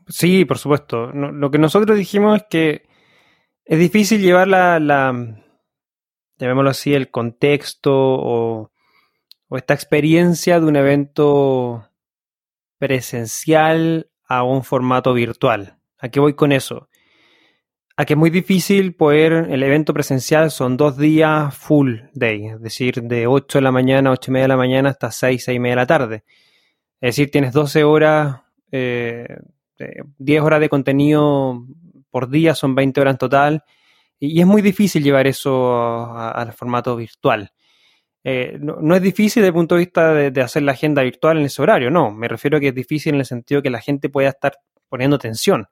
Sí, 0.08 0.46
por 0.46 0.58
supuesto. 0.58 1.12
lo 1.12 1.51
que 1.51 1.58
nosotros 1.58 1.98
dijimos 1.98 2.38
es 2.38 2.46
que 2.50 2.90
es 3.66 3.80
difícil 3.80 4.22
llevar 4.22 4.48
la 4.48 4.80
llamémoslo 6.45 6.69
así, 6.71 6.93
el 6.93 7.10
contexto 7.10 7.91
o 7.93 8.71
o 9.51 9.57
esta 9.57 9.74
experiencia 9.74 10.62
de 10.62 10.65
un 10.65 10.77
evento 10.77 11.89
presencial 12.77 14.10
a 14.25 14.43
un 14.43 14.63
formato 14.63 15.13
virtual. 15.13 15.77
¿A 16.00 16.07
qué 16.07 16.21
voy 16.21 16.36
con 16.36 16.53
eso? 16.53 16.88
A 17.98 18.05
que 18.05 18.13
es 18.13 18.17
muy 18.17 18.29
difícil 18.29 18.95
poder, 18.95 19.50
el 19.50 19.62
evento 19.62 19.93
presencial 19.93 20.51
son 20.51 20.77
dos 20.77 20.98
días 20.98 21.53
full 21.53 21.98
day, 22.13 22.48
es 22.48 22.62
decir, 22.62 23.03
de 23.03 23.27
8 23.27 23.57
de 23.57 23.62
la 23.62 23.74
mañana, 23.74 24.12
8 24.12 24.31
y 24.31 24.33
media 24.36 24.43
de 24.45 24.48
la 24.48 24.55
mañana 24.55 24.89
hasta 24.91 25.12
6, 25.12 25.43
6 25.43 25.53
y 25.53 25.60
media 25.60 25.74
de 25.74 25.81
la 25.81 25.86
tarde. 25.86 26.24
Es 27.01 27.17
decir, 27.17 27.29
tienes 27.29 27.51
12 27.51 27.83
horas, 27.83 28.43
eh, 28.71 29.38
10 30.17 30.41
horas 30.43 30.62
de 30.62 30.69
contenido 30.69 31.65
por 32.10 32.29
día, 32.29 32.55
son 32.55 32.74
20 32.74 33.01
horas 33.01 33.15
en 33.15 33.17
total, 33.17 33.63
y, 34.22 34.40
es 34.40 34.48
muy 34.48 34.62
difícil 34.62 35.04
llevar 35.04 35.28
eso 35.28 35.74
al 36.16 36.54
formato 36.54 36.96
virtual. 36.96 37.51
Eh, 38.24 38.58
no, 38.62 38.96
es 38.96 39.01
difícil 39.01 39.42
desde 39.42 39.48
el 39.48 39.54
punto 39.56 39.75
de 39.75 39.80
vista 39.80 40.13
de, 40.13 40.42
hacer 40.42 40.62
la 40.62 40.74
agenda 40.74 41.01
virtual 41.01 41.40
en 41.40 41.46
ese 41.46 41.62
horario, 41.62 41.90
no, 41.90 42.12
me 42.12 42.28
refiero 42.28 42.58
a 42.58 42.60
que 42.60 42.68
es 42.68 42.75
difícil 42.75 43.16
en 43.16 43.22
el 43.22 43.25
sentido 43.25 43.63
que 43.63 43.72
la 43.72 43.82
gente 43.82 44.10
pueda 44.10 44.30
estar 44.30 44.54
poniendo 44.88 45.18
tensión. 45.18 45.68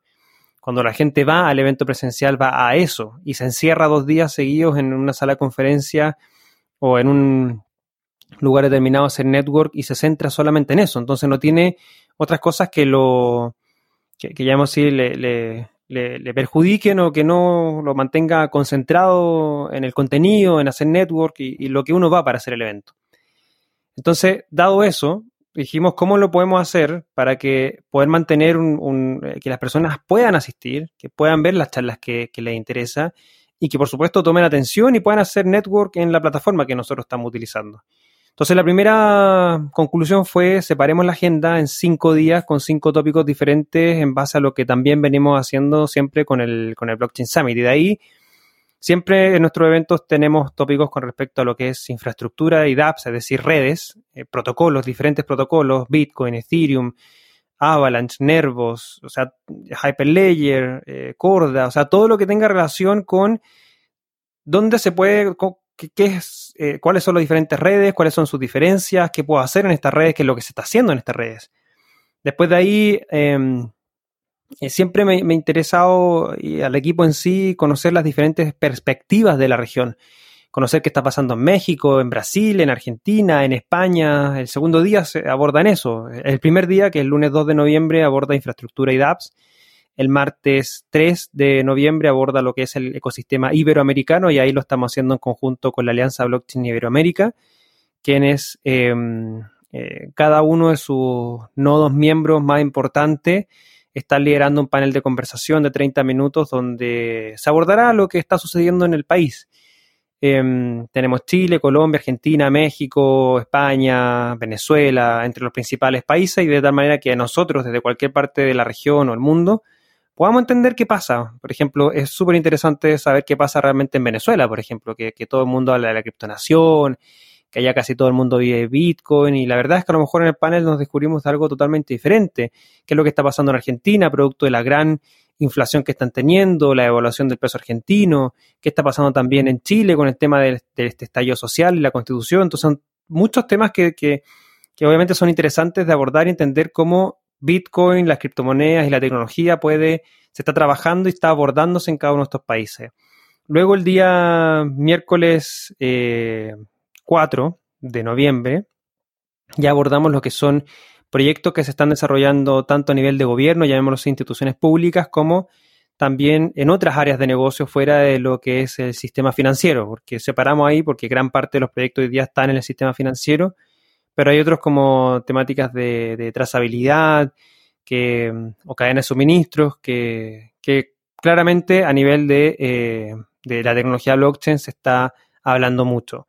Cuando 0.59 0.83
la 0.83 0.93
gente 0.93 1.23
va 1.23 1.47
al 1.47 1.59
evento 1.59 1.85
presencial 1.85 2.41
va 2.41 2.67
a 2.67 2.75
eso 2.75 3.19
y 3.23 3.35
se 3.35 3.45
encierra 3.45 3.87
dos 3.87 4.05
días 4.05 4.33
seguidos 4.33 4.77
en 4.77 4.93
una 4.93 5.13
sala 5.13 5.33
de 5.33 5.37
conferencia 5.37 6.17
o 6.79 6.99
en 6.99 7.07
un 7.07 7.63
lugar 8.39 8.65
determinado 8.65 9.05
a 9.05 9.07
hacer 9.07 9.25
network 9.25 9.71
y 9.73 9.83
se 9.83 9.95
centra 9.95 10.29
solamente 10.29 10.73
en 10.73 10.79
eso. 10.79 10.99
Entonces 10.99 11.29
no 11.29 11.39
tiene 11.39 11.77
otras 12.17 12.39
cosas 12.39 12.69
que 12.69 12.85
lo 12.85 13.55
que, 14.17 14.33
que 14.33 14.43
llamamos 14.43 14.71
así 14.71 14.91
le, 14.91 15.15
le, 15.15 15.69
perjudiquen 15.89 16.99
o 16.99 17.11
que 17.11 17.23
no 17.23 17.81
lo 17.83 17.95
mantenga 17.95 18.47
concentrado 18.49 19.71
en 19.73 19.83
el 19.83 19.93
contenido, 19.93 20.61
en 20.61 20.67
hacer 20.67 20.87
network 20.87 21.35
y, 21.39 21.67
lo 21.67 21.83
que 21.83 21.93
uno 21.93 22.09
va 22.09 22.23
para 22.23 22.37
hacer 22.37 22.53
el 22.53 22.61
evento. 22.61 22.93
Entonces, 23.95 24.45
dado 24.49 24.83
eso, 24.83 25.23
dijimos 25.53 25.95
cómo 25.95 26.17
lo 26.17 26.31
podemos 26.31 26.61
hacer 26.61 27.05
para 27.13 27.37
que 27.37 27.79
poder 27.89 28.07
mantener 28.07 28.57
un, 28.57 29.19
eh, 29.23 29.39
que 29.41 29.49
las 29.49 29.59
personas 29.59 29.97
puedan 30.07 30.35
asistir, 30.35 30.91
que 30.97 31.09
puedan 31.09 31.41
ver 31.41 31.55
las 31.55 31.71
charlas 31.71 31.97
que, 31.97 32.29
que 32.31 32.41
les 32.41 32.55
interesa 32.55 33.13
y 33.59 33.67
que 33.67 33.77
por 33.77 33.89
supuesto 33.89 34.23
tomen 34.23 34.43
atención 34.43 34.95
y 34.95 35.01
puedan 35.01 35.19
hacer 35.19 35.45
network 35.45 35.97
en 35.97 36.11
la 36.11 36.21
plataforma 36.21 36.65
que 36.65 36.75
nosotros 36.75 37.03
estamos 37.03 37.27
utilizando. 37.27 37.83
Entonces 38.39 38.55
la 38.55 38.63
primera 38.63 39.69
conclusión 39.73 40.25
fue 40.25 40.61
separemos 40.61 41.05
la 41.05 41.11
agenda 41.11 41.59
en 41.59 41.67
cinco 41.67 42.13
días 42.13 42.45
con 42.45 42.61
cinco 42.61 42.93
tópicos 42.93 43.25
diferentes 43.25 43.97
en 43.97 44.13
base 44.13 44.37
a 44.37 44.41
lo 44.41 44.53
que 44.53 44.63
también 44.63 45.01
venimos 45.01 45.37
haciendo 45.37 45.87
siempre 45.87 46.23
con 46.23 46.39
el, 46.39 46.73
con 46.77 46.89
el 46.89 46.95
Blockchain 46.95 47.27
Summit. 47.27 47.57
Y 47.57 47.61
de 47.63 47.67
ahí 47.67 47.99
siempre 48.79 49.35
en 49.35 49.41
nuestros 49.41 49.67
eventos 49.67 50.07
tenemos 50.07 50.55
tópicos 50.55 50.89
con 50.89 51.03
respecto 51.03 51.41
a 51.41 51.43
lo 51.43 51.57
que 51.57 51.67
es 51.67 51.89
infraestructura 51.89 52.65
y 52.69 52.75
dApps, 52.75 53.07
es 53.07 53.11
decir, 53.11 53.41
redes, 53.41 53.99
eh, 54.13 54.23
protocolos, 54.23 54.85
diferentes 54.85 55.25
protocolos, 55.25 55.87
Bitcoin, 55.89 56.35
Ethereum, 56.35 56.93
Avalanche, 57.57 58.23
Nervos, 58.23 59.01
o 59.03 59.09
sea, 59.09 59.33
Hyperledger, 59.83 60.81
eh, 60.85 61.13
Corda, 61.17 61.67
o 61.67 61.71
sea, 61.71 61.89
todo 61.89 62.07
lo 62.07 62.17
que 62.17 62.25
tenga 62.25 62.47
relación 62.47 63.03
con 63.03 63.41
dónde 64.45 64.79
se 64.79 64.93
puede, 64.93 65.35
qué, 65.87 66.05
es, 66.05 66.53
eh, 66.57 66.79
cuáles 66.79 67.03
son 67.03 67.15
las 67.15 67.21
diferentes 67.21 67.59
redes, 67.59 67.93
cuáles 67.93 68.13
son 68.13 68.27
sus 68.27 68.39
diferencias, 68.39 69.11
qué 69.11 69.23
puedo 69.23 69.41
hacer 69.41 69.65
en 69.65 69.71
estas 69.71 69.93
redes, 69.93 70.13
qué 70.13 70.23
es 70.23 70.27
lo 70.27 70.35
que 70.35 70.41
se 70.41 70.51
está 70.51 70.63
haciendo 70.63 70.91
en 70.91 70.99
estas 70.99 71.15
redes. 71.15 71.51
Después 72.23 72.49
de 72.49 72.55
ahí, 72.55 73.01
em, 73.09 73.69
eh, 74.59 74.69
siempre 74.69 75.05
me, 75.05 75.23
me, 75.23 75.33
ha 75.33 75.35
interesado 75.35 76.35
y 76.37 76.61
al 76.61 76.75
equipo 76.75 77.05
en 77.05 77.13
sí 77.13 77.55
conocer 77.57 77.93
las 77.93 78.03
diferentes 78.03 78.53
perspectivas 78.53 79.37
de 79.37 79.47
la 79.47 79.57
región. 79.57 79.95
Conocer 80.51 80.81
qué 80.81 80.89
está 80.89 81.03
pasando 81.03 81.35
en 81.35 81.41
México, 81.41 82.01
en 82.01 82.09
Brasil, 82.09 82.59
en 82.59 82.71
Argentina, 82.71 83.45
en 83.45 83.53
España. 83.53 84.39
El 84.39 84.47
segundo 84.47 84.81
día 84.81 85.05
se 85.05 85.29
aborda 85.29 85.61
en 85.61 85.67
eso. 85.67 86.09
El 86.09 86.39
primer 86.39 86.65
día, 86.65 86.89
que 86.89 86.99
es 86.99 87.03
el 87.03 87.09
lunes 87.09 87.31
2 87.31 87.47
de 87.47 87.53
noviembre, 87.53 88.03
aborda 88.03 88.35
infraestructura 88.35 88.91
y 88.91 88.97
DApps. 88.97 89.31
El 89.99 90.07
martes 90.07 90.85
3 90.91 91.31
de 91.33 91.61
noviembre 91.61 92.07
aborda 92.07 92.41
lo 92.41 92.53
que 92.53 92.61
es 92.61 92.77
el 92.77 92.95
ecosistema 92.95 93.53
iberoamericano 93.53 94.31
y 94.31 94.39
ahí 94.39 94.53
lo 94.53 94.61
estamos 94.61 94.93
haciendo 94.93 95.15
en 95.15 95.17
conjunto 95.17 95.73
con 95.73 95.85
la 95.85 95.91
Alianza 95.91 96.23
Blockchain 96.23 96.67
Iberoamérica, 96.67 97.35
quienes 98.01 98.57
em, 98.63 99.41
eh, 99.73 100.11
cada 100.15 100.41
uno 100.41 100.69
de 100.69 100.77
sus 100.77 101.41
nodos 101.57 101.91
miembros 101.91 102.41
más 102.41 102.61
importantes 102.61 103.47
está 103.93 104.19
liderando 104.19 104.61
un 104.61 104.69
panel 104.69 104.93
de 104.93 105.01
conversación 105.01 105.63
de 105.63 105.71
30 105.71 106.01
minutos 106.05 106.49
donde 106.49 107.33
se 107.35 107.49
abordará 107.49 107.91
lo 107.91 108.07
que 108.07 108.19
está 108.19 108.37
sucediendo 108.37 108.85
en 108.85 108.93
el 108.93 109.03
país. 109.03 109.49
Em, 110.21 110.87
tenemos 110.93 111.25
Chile, 111.25 111.59
Colombia, 111.59 111.97
Argentina, 111.97 112.49
México, 112.49 113.37
España, 113.37 114.33
Venezuela, 114.35 115.25
entre 115.25 115.43
los 115.43 115.51
principales 115.51 116.03
países, 116.03 116.45
y 116.45 116.47
de 116.47 116.61
tal 116.61 116.71
manera 116.71 116.99
que 116.99 117.13
nosotros, 117.17 117.65
desde 117.65 117.81
cualquier 117.81 118.13
parte 118.13 118.43
de 118.43 118.53
la 118.53 118.63
región 118.63 119.09
o 119.09 119.13
el 119.13 119.19
mundo, 119.19 119.63
podamos 120.19 120.41
entender 120.41 120.75
qué 120.75 120.85
pasa. 120.85 121.33
Por 121.39 121.49
ejemplo, 121.49 121.93
es 121.93 122.09
súper 122.09 122.35
interesante 122.35 122.97
saber 122.97 123.23
qué 123.23 123.37
pasa 123.37 123.61
realmente 123.61 123.99
en 123.99 124.03
Venezuela, 124.03 124.49
por 124.49 124.59
ejemplo, 124.59 124.93
que, 124.93 125.13
todo 125.29 125.43
el 125.43 125.47
mundo 125.47 125.73
habla 125.73 125.87
de 125.87 125.93
la 125.93 126.01
criptonación, 126.01 126.97
que 127.49 127.59
allá 127.59 127.73
casi 127.73 127.95
todo 127.95 128.09
el 128.09 128.13
mundo 128.13 128.37
vive 128.39 128.67
Bitcoin 128.67 129.37
y 129.37 129.45
la 129.45 129.55
verdad 129.55 129.77
es 129.77 129.85
que 129.85 129.93
a 129.93 129.95
lo 129.95 130.01
mejor 130.01 130.23
en 130.23 130.27
el 130.27 130.35
panel 130.35 130.65
nos 130.65 130.77
descubrimos 130.77 131.25
algo 131.25 131.47
totalmente 131.47 131.93
diferente, 131.93 132.51
qué 132.85 132.95
es 132.95 132.97
lo 132.97 133.03
que 133.03 133.07
está 133.11 133.23
pasando 133.23 133.53
en 133.53 133.55
Argentina, 133.55 134.11
producto 134.11 134.45
de 134.45 134.51
la 134.51 134.61
gran 134.61 134.99
inflación 135.37 135.83
que 135.83 135.93
están 135.93 136.11
teniendo, 136.11 136.75
la 136.75 136.85
evaluación 136.85 137.29
del 137.29 137.37
peso 137.37 137.57
argentino, 137.57 138.33
qué 138.59 138.67
está 138.67 138.83
pasando 138.83 139.13
también 139.13 139.47
en 139.47 139.61
Chile 139.61 139.95
con 139.95 140.09
el 140.09 140.17
tema 140.17 140.41
de, 140.41 140.61
este 140.75 141.05
estallido 141.05 141.37
social 141.37 141.77
y 141.77 141.79
la 141.79 141.91
constitución. 141.91 142.41
Entonces 142.41 142.63
son 142.63 142.81
muchos 143.07 143.47
temas 143.47 143.71
que, 143.71 143.95
que, 143.95 144.23
que 144.75 144.85
obviamente 144.85 145.15
son 145.15 145.29
interesantes 145.29 145.87
de 145.87 145.93
abordar 145.93 146.27
y 146.27 146.31
entender 146.31 146.73
cómo 146.73 147.18
Bitcoin, 147.39 148.07
las 148.07 148.19
criptomonedas 148.19 148.87
y 148.87 148.89
la 148.89 148.99
tecnología 148.99 149.59
puede, 149.59 150.03
se 150.31 150.41
está 150.41 150.53
trabajando 150.53 151.09
y 151.09 151.13
está 151.13 151.29
abordándose 151.29 151.91
en 151.91 151.97
cada 151.97 152.13
uno 152.13 152.21
de 152.21 152.25
estos 152.25 152.43
países. 152.43 152.91
Luego 153.47 153.75
el 153.75 153.83
día 153.83 154.63
miércoles 154.65 155.75
4 155.77 155.77
eh, 155.79 156.53
de 157.81 158.03
noviembre 158.03 158.65
ya 159.57 159.71
abordamos 159.71 160.11
lo 160.11 160.21
que 160.21 160.31
son 160.31 160.65
proyectos 161.09 161.53
que 161.53 161.63
se 161.63 161.71
están 161.71 161.89
desarrollando 161.89 162.65
tanto 162.65 162.91
a 162.91 162.95
nivel 162.95 163.17
de 163.17 163.25
gobierno, 163.25 163.65
llamémoslos 163.65 164.07
instituciones 164.07 164.55
públicas, 164.55 165.07
como 165.09 165.49
también 165.97 166.53
en 166.55 166.69
otras 166.69 166.97
áreas 166.97 167.19
de 167.19 167.27
negocio 167.27 167.67
fuera 167.67 167.97
de 167.99 168.19
lo 168.19 168.39
que 168.39 168.61
es 168.61 168.79
el 168.79 168.93
sistema 168.93 169.33
financiero, 169.33 169.87
porque 169.87 170.19
separamos 170.19 170.69
ahí 170.69 170.83
porque 170.83 171.07
gran 171.07 171.29
parte 171.29 171.57
de 171.57 171.61
los 171.61 171.71
proyectos 171.71 172.03
hoy 172.03 172.09
día 172.09 172.23
están 172.23 172.51
en 172.51 172.57
el 172.57 172.63
sistema 172.63 172.93
financiero 172.93 173.55
pero 174.19 174.31
hay 174.31 174.39
otros 174.41 174.59
como 174.59 175.23
temáticas 175.25 175.71
de, 175.71 176.31
trazabilidad 176.33 177.31
que, 177.85 178.33
o 178.65 178.75
cadenas 178.75 179.05
de 179.05 179.07
suministros 179.07 179.77
que, 179.77 180.51
claramente 181.15 181.85
a 181.85 181.93
nivel 181.93 182.27
de, 182.27 182.53
eh, 182.59 183.15
de, 183.45 183.63
la 183.63 183.73
tecnología 183.73 184.15
blockchain 184.15 184.59
se 184.59 184.71
está 184.71 185.13
hablando 185.41 185.85
mucho. 185.85 186.27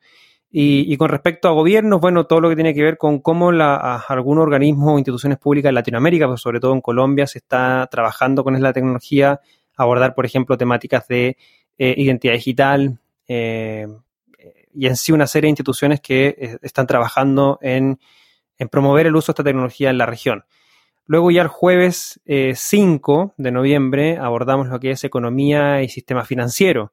Y, 0.53 0.97
con 0.99 1.09
respecto 1.09 1.49
a 1.49 1.51
gobiernos, 1.51 2.01
bueno, 2.01 2.27
todo 2.29 2.41
lo 2.41 2.49
que 2.49 2.55
tiene 2.55 2.75
que 2.75 2.85
ver 2.85 2.97
con 2.97 3.19
cómo 3.19 3.51
la, 3.51 3.97
algún 4.07 4.39
organismo 4.39 4.95
o 4.95 4.99
instituciones 4.99 5.39
públicas 5.39 5.71
en 5.71 5.75
Latinoamérica, 5.75 6.29
pues 6.29 6.41
sobre 6.41 6.61
todo 6.61 6.73
en 6.75 6.83
Colombia, 6.83 7.27
se 7.27 7.39
está 7.39 7.89
trabajando 7.91 8.45
con 8.45 8.63
la 8.63 8.73
tecnología, 8.73 9.41
abordar, 9.77 10.15
por 10.15 10.27
ejemplo, 10.27 10.57
temáticas 10.57 11.09
de 11.09 11.37
eh, 11.77 11.95
identidad 11.97 12.35
digital 12.35 13.01
eh, 13.27 13.89
y 14.75 14.87
en 14.87 14.97
sí 14.97 15.13
una 15.13 15.27
serie 15.27 15.47
de 15.47 15.51
instituciones 15.51 16.01
que 16.01 16.29
eh, 16.39 16.59
están 16.63 16.87
trabajando 16.87 17.59
en, 17.63 17.99
en, 18.59 18.69
promover 18.69 19.07
el 19.07 19.17
uso 19.17 19.33
de 19.33 19.33
esta 19.33 19.45
tecnología 19.45 19.91
en 19.91 19.99
la 19.99 20.07
región. 20.07 20.45
Luego 21.07 21.31
ya 21.31 21.43
el 21.43 21.49
jueves 21.49 22.21
5 22.55 23.35
de 23.37 23.51
noviembre 23.51 24.17
abordamos 24.19 24.69
lo 24.69 24.79
que 24.79 24.93
es 24.93 25.03
economía 25.03 25.83
y 25.83 25.89
sistema 25.89 26.25
financiero 26.25 26.93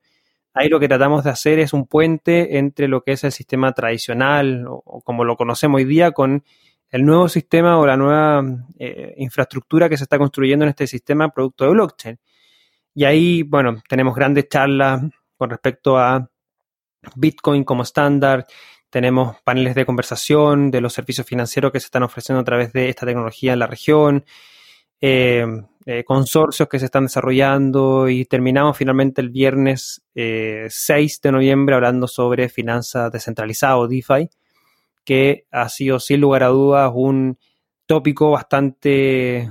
Ahí 0.57 0.69
lo 0.69 0.79
que 0.79 0.87
tratamos 0.87 1.23
de 1.23 1.29
hacer 1.29 1.59
es 1.59 1.71
un 1.71 1.85
puente 1.85 2.57
entre 2.57 2.87
lo 2.87 3.03
que 3.03 3.11
es 3.11 3.23
el 3.23 3.31
sistema 3.31 3.73
tradicional 3.73 4.65
o, 4.67 5.01
como 5.03 5.23
lo 5.23 5.37
conocemos 5.37 5.77
hoy 5.77 5.85
día 5.85 6.13
con 6.13 6.43
el 6.89 7.05
nuevo 7.05 7.29
sistema 7.29 7.77
o 7.77 7.85
la 7.85 7.95
nueva 7.95 8.43
eh, 8.79 9.13
infraestructura 9.17 9.87
que 9.87 9.97
se 9.97 10.05
está 10.05 10.17
construyendo 10.17 10.65
en 10.65 10.69
este 10.69 10.87
sistema 10.87 11.29
producto 11.29 11.65
de 11.65 11.69
blockchain. 11.69 12.19
Y 12.95 13.05
ahí, 13.05 13.43
bueno, 13.43 13.83
tenemos 13.87 14.15
grandes 14.15 14.49
charlas 14.49 15.03
con 15.37 15.51
respecto 15.51 15.99
a 15.99 16.27
Bitcoin 17.15 17.63
como 17.63 17.83
estándar, 17.83 18.45
tenemos 18.89 19.37
paneles 19.43 19.75
de 19.75 19.85
conversación 19.85 20.71
de 20.71 20.81
los 20.81 20.93
servicios 20.93 21.27
financieros 21.27 21.71
que 21.71 21.79
se 21.79 21.85
están 21.85 22.03
ofreciendo 22.03 22.41
a 22.41 22.45
través 22.45 22.71
de 22.73 22.89
esta 22.89 23.05
tecnología 23.05 23.53
en 23.53 23.59
la 23.59 23.67
región. 23.67 24.25
Eh, 24.99 25.45
eh, 25.85 26.03
consorcios 26.03 26.67
que 26.67 26.79
se 26.79 26.85
están 26.85 27.03
desarrollando 27.03 28.09
y 28.09 28.25
terminamos 28.25 28.75
finalmente 28.77 29.21
el 29.21 29.29
viernes 29.29 30.03
6 30.15 30.15
eh, 30.15 31.19
de 31.21 31.31
noviembre 31.31 31.75
hablando 31.75 32.07
sobre 32.07 32.49
finanzas 32.49 33.11
descentralizadas 33.11 33.77
o 33.77 33.87
DeFi, 33.87 34.29
que 35.05 35.45
ha 35.51 35.69
sido 35.69 35.99
sin 35.99 36.21
lugar 36.21 36.43
a 36.43 36.47
dudas 36.47 36.91
un 36.93 37.37
tópico 37.85 38.31
bastante 38.31 39.49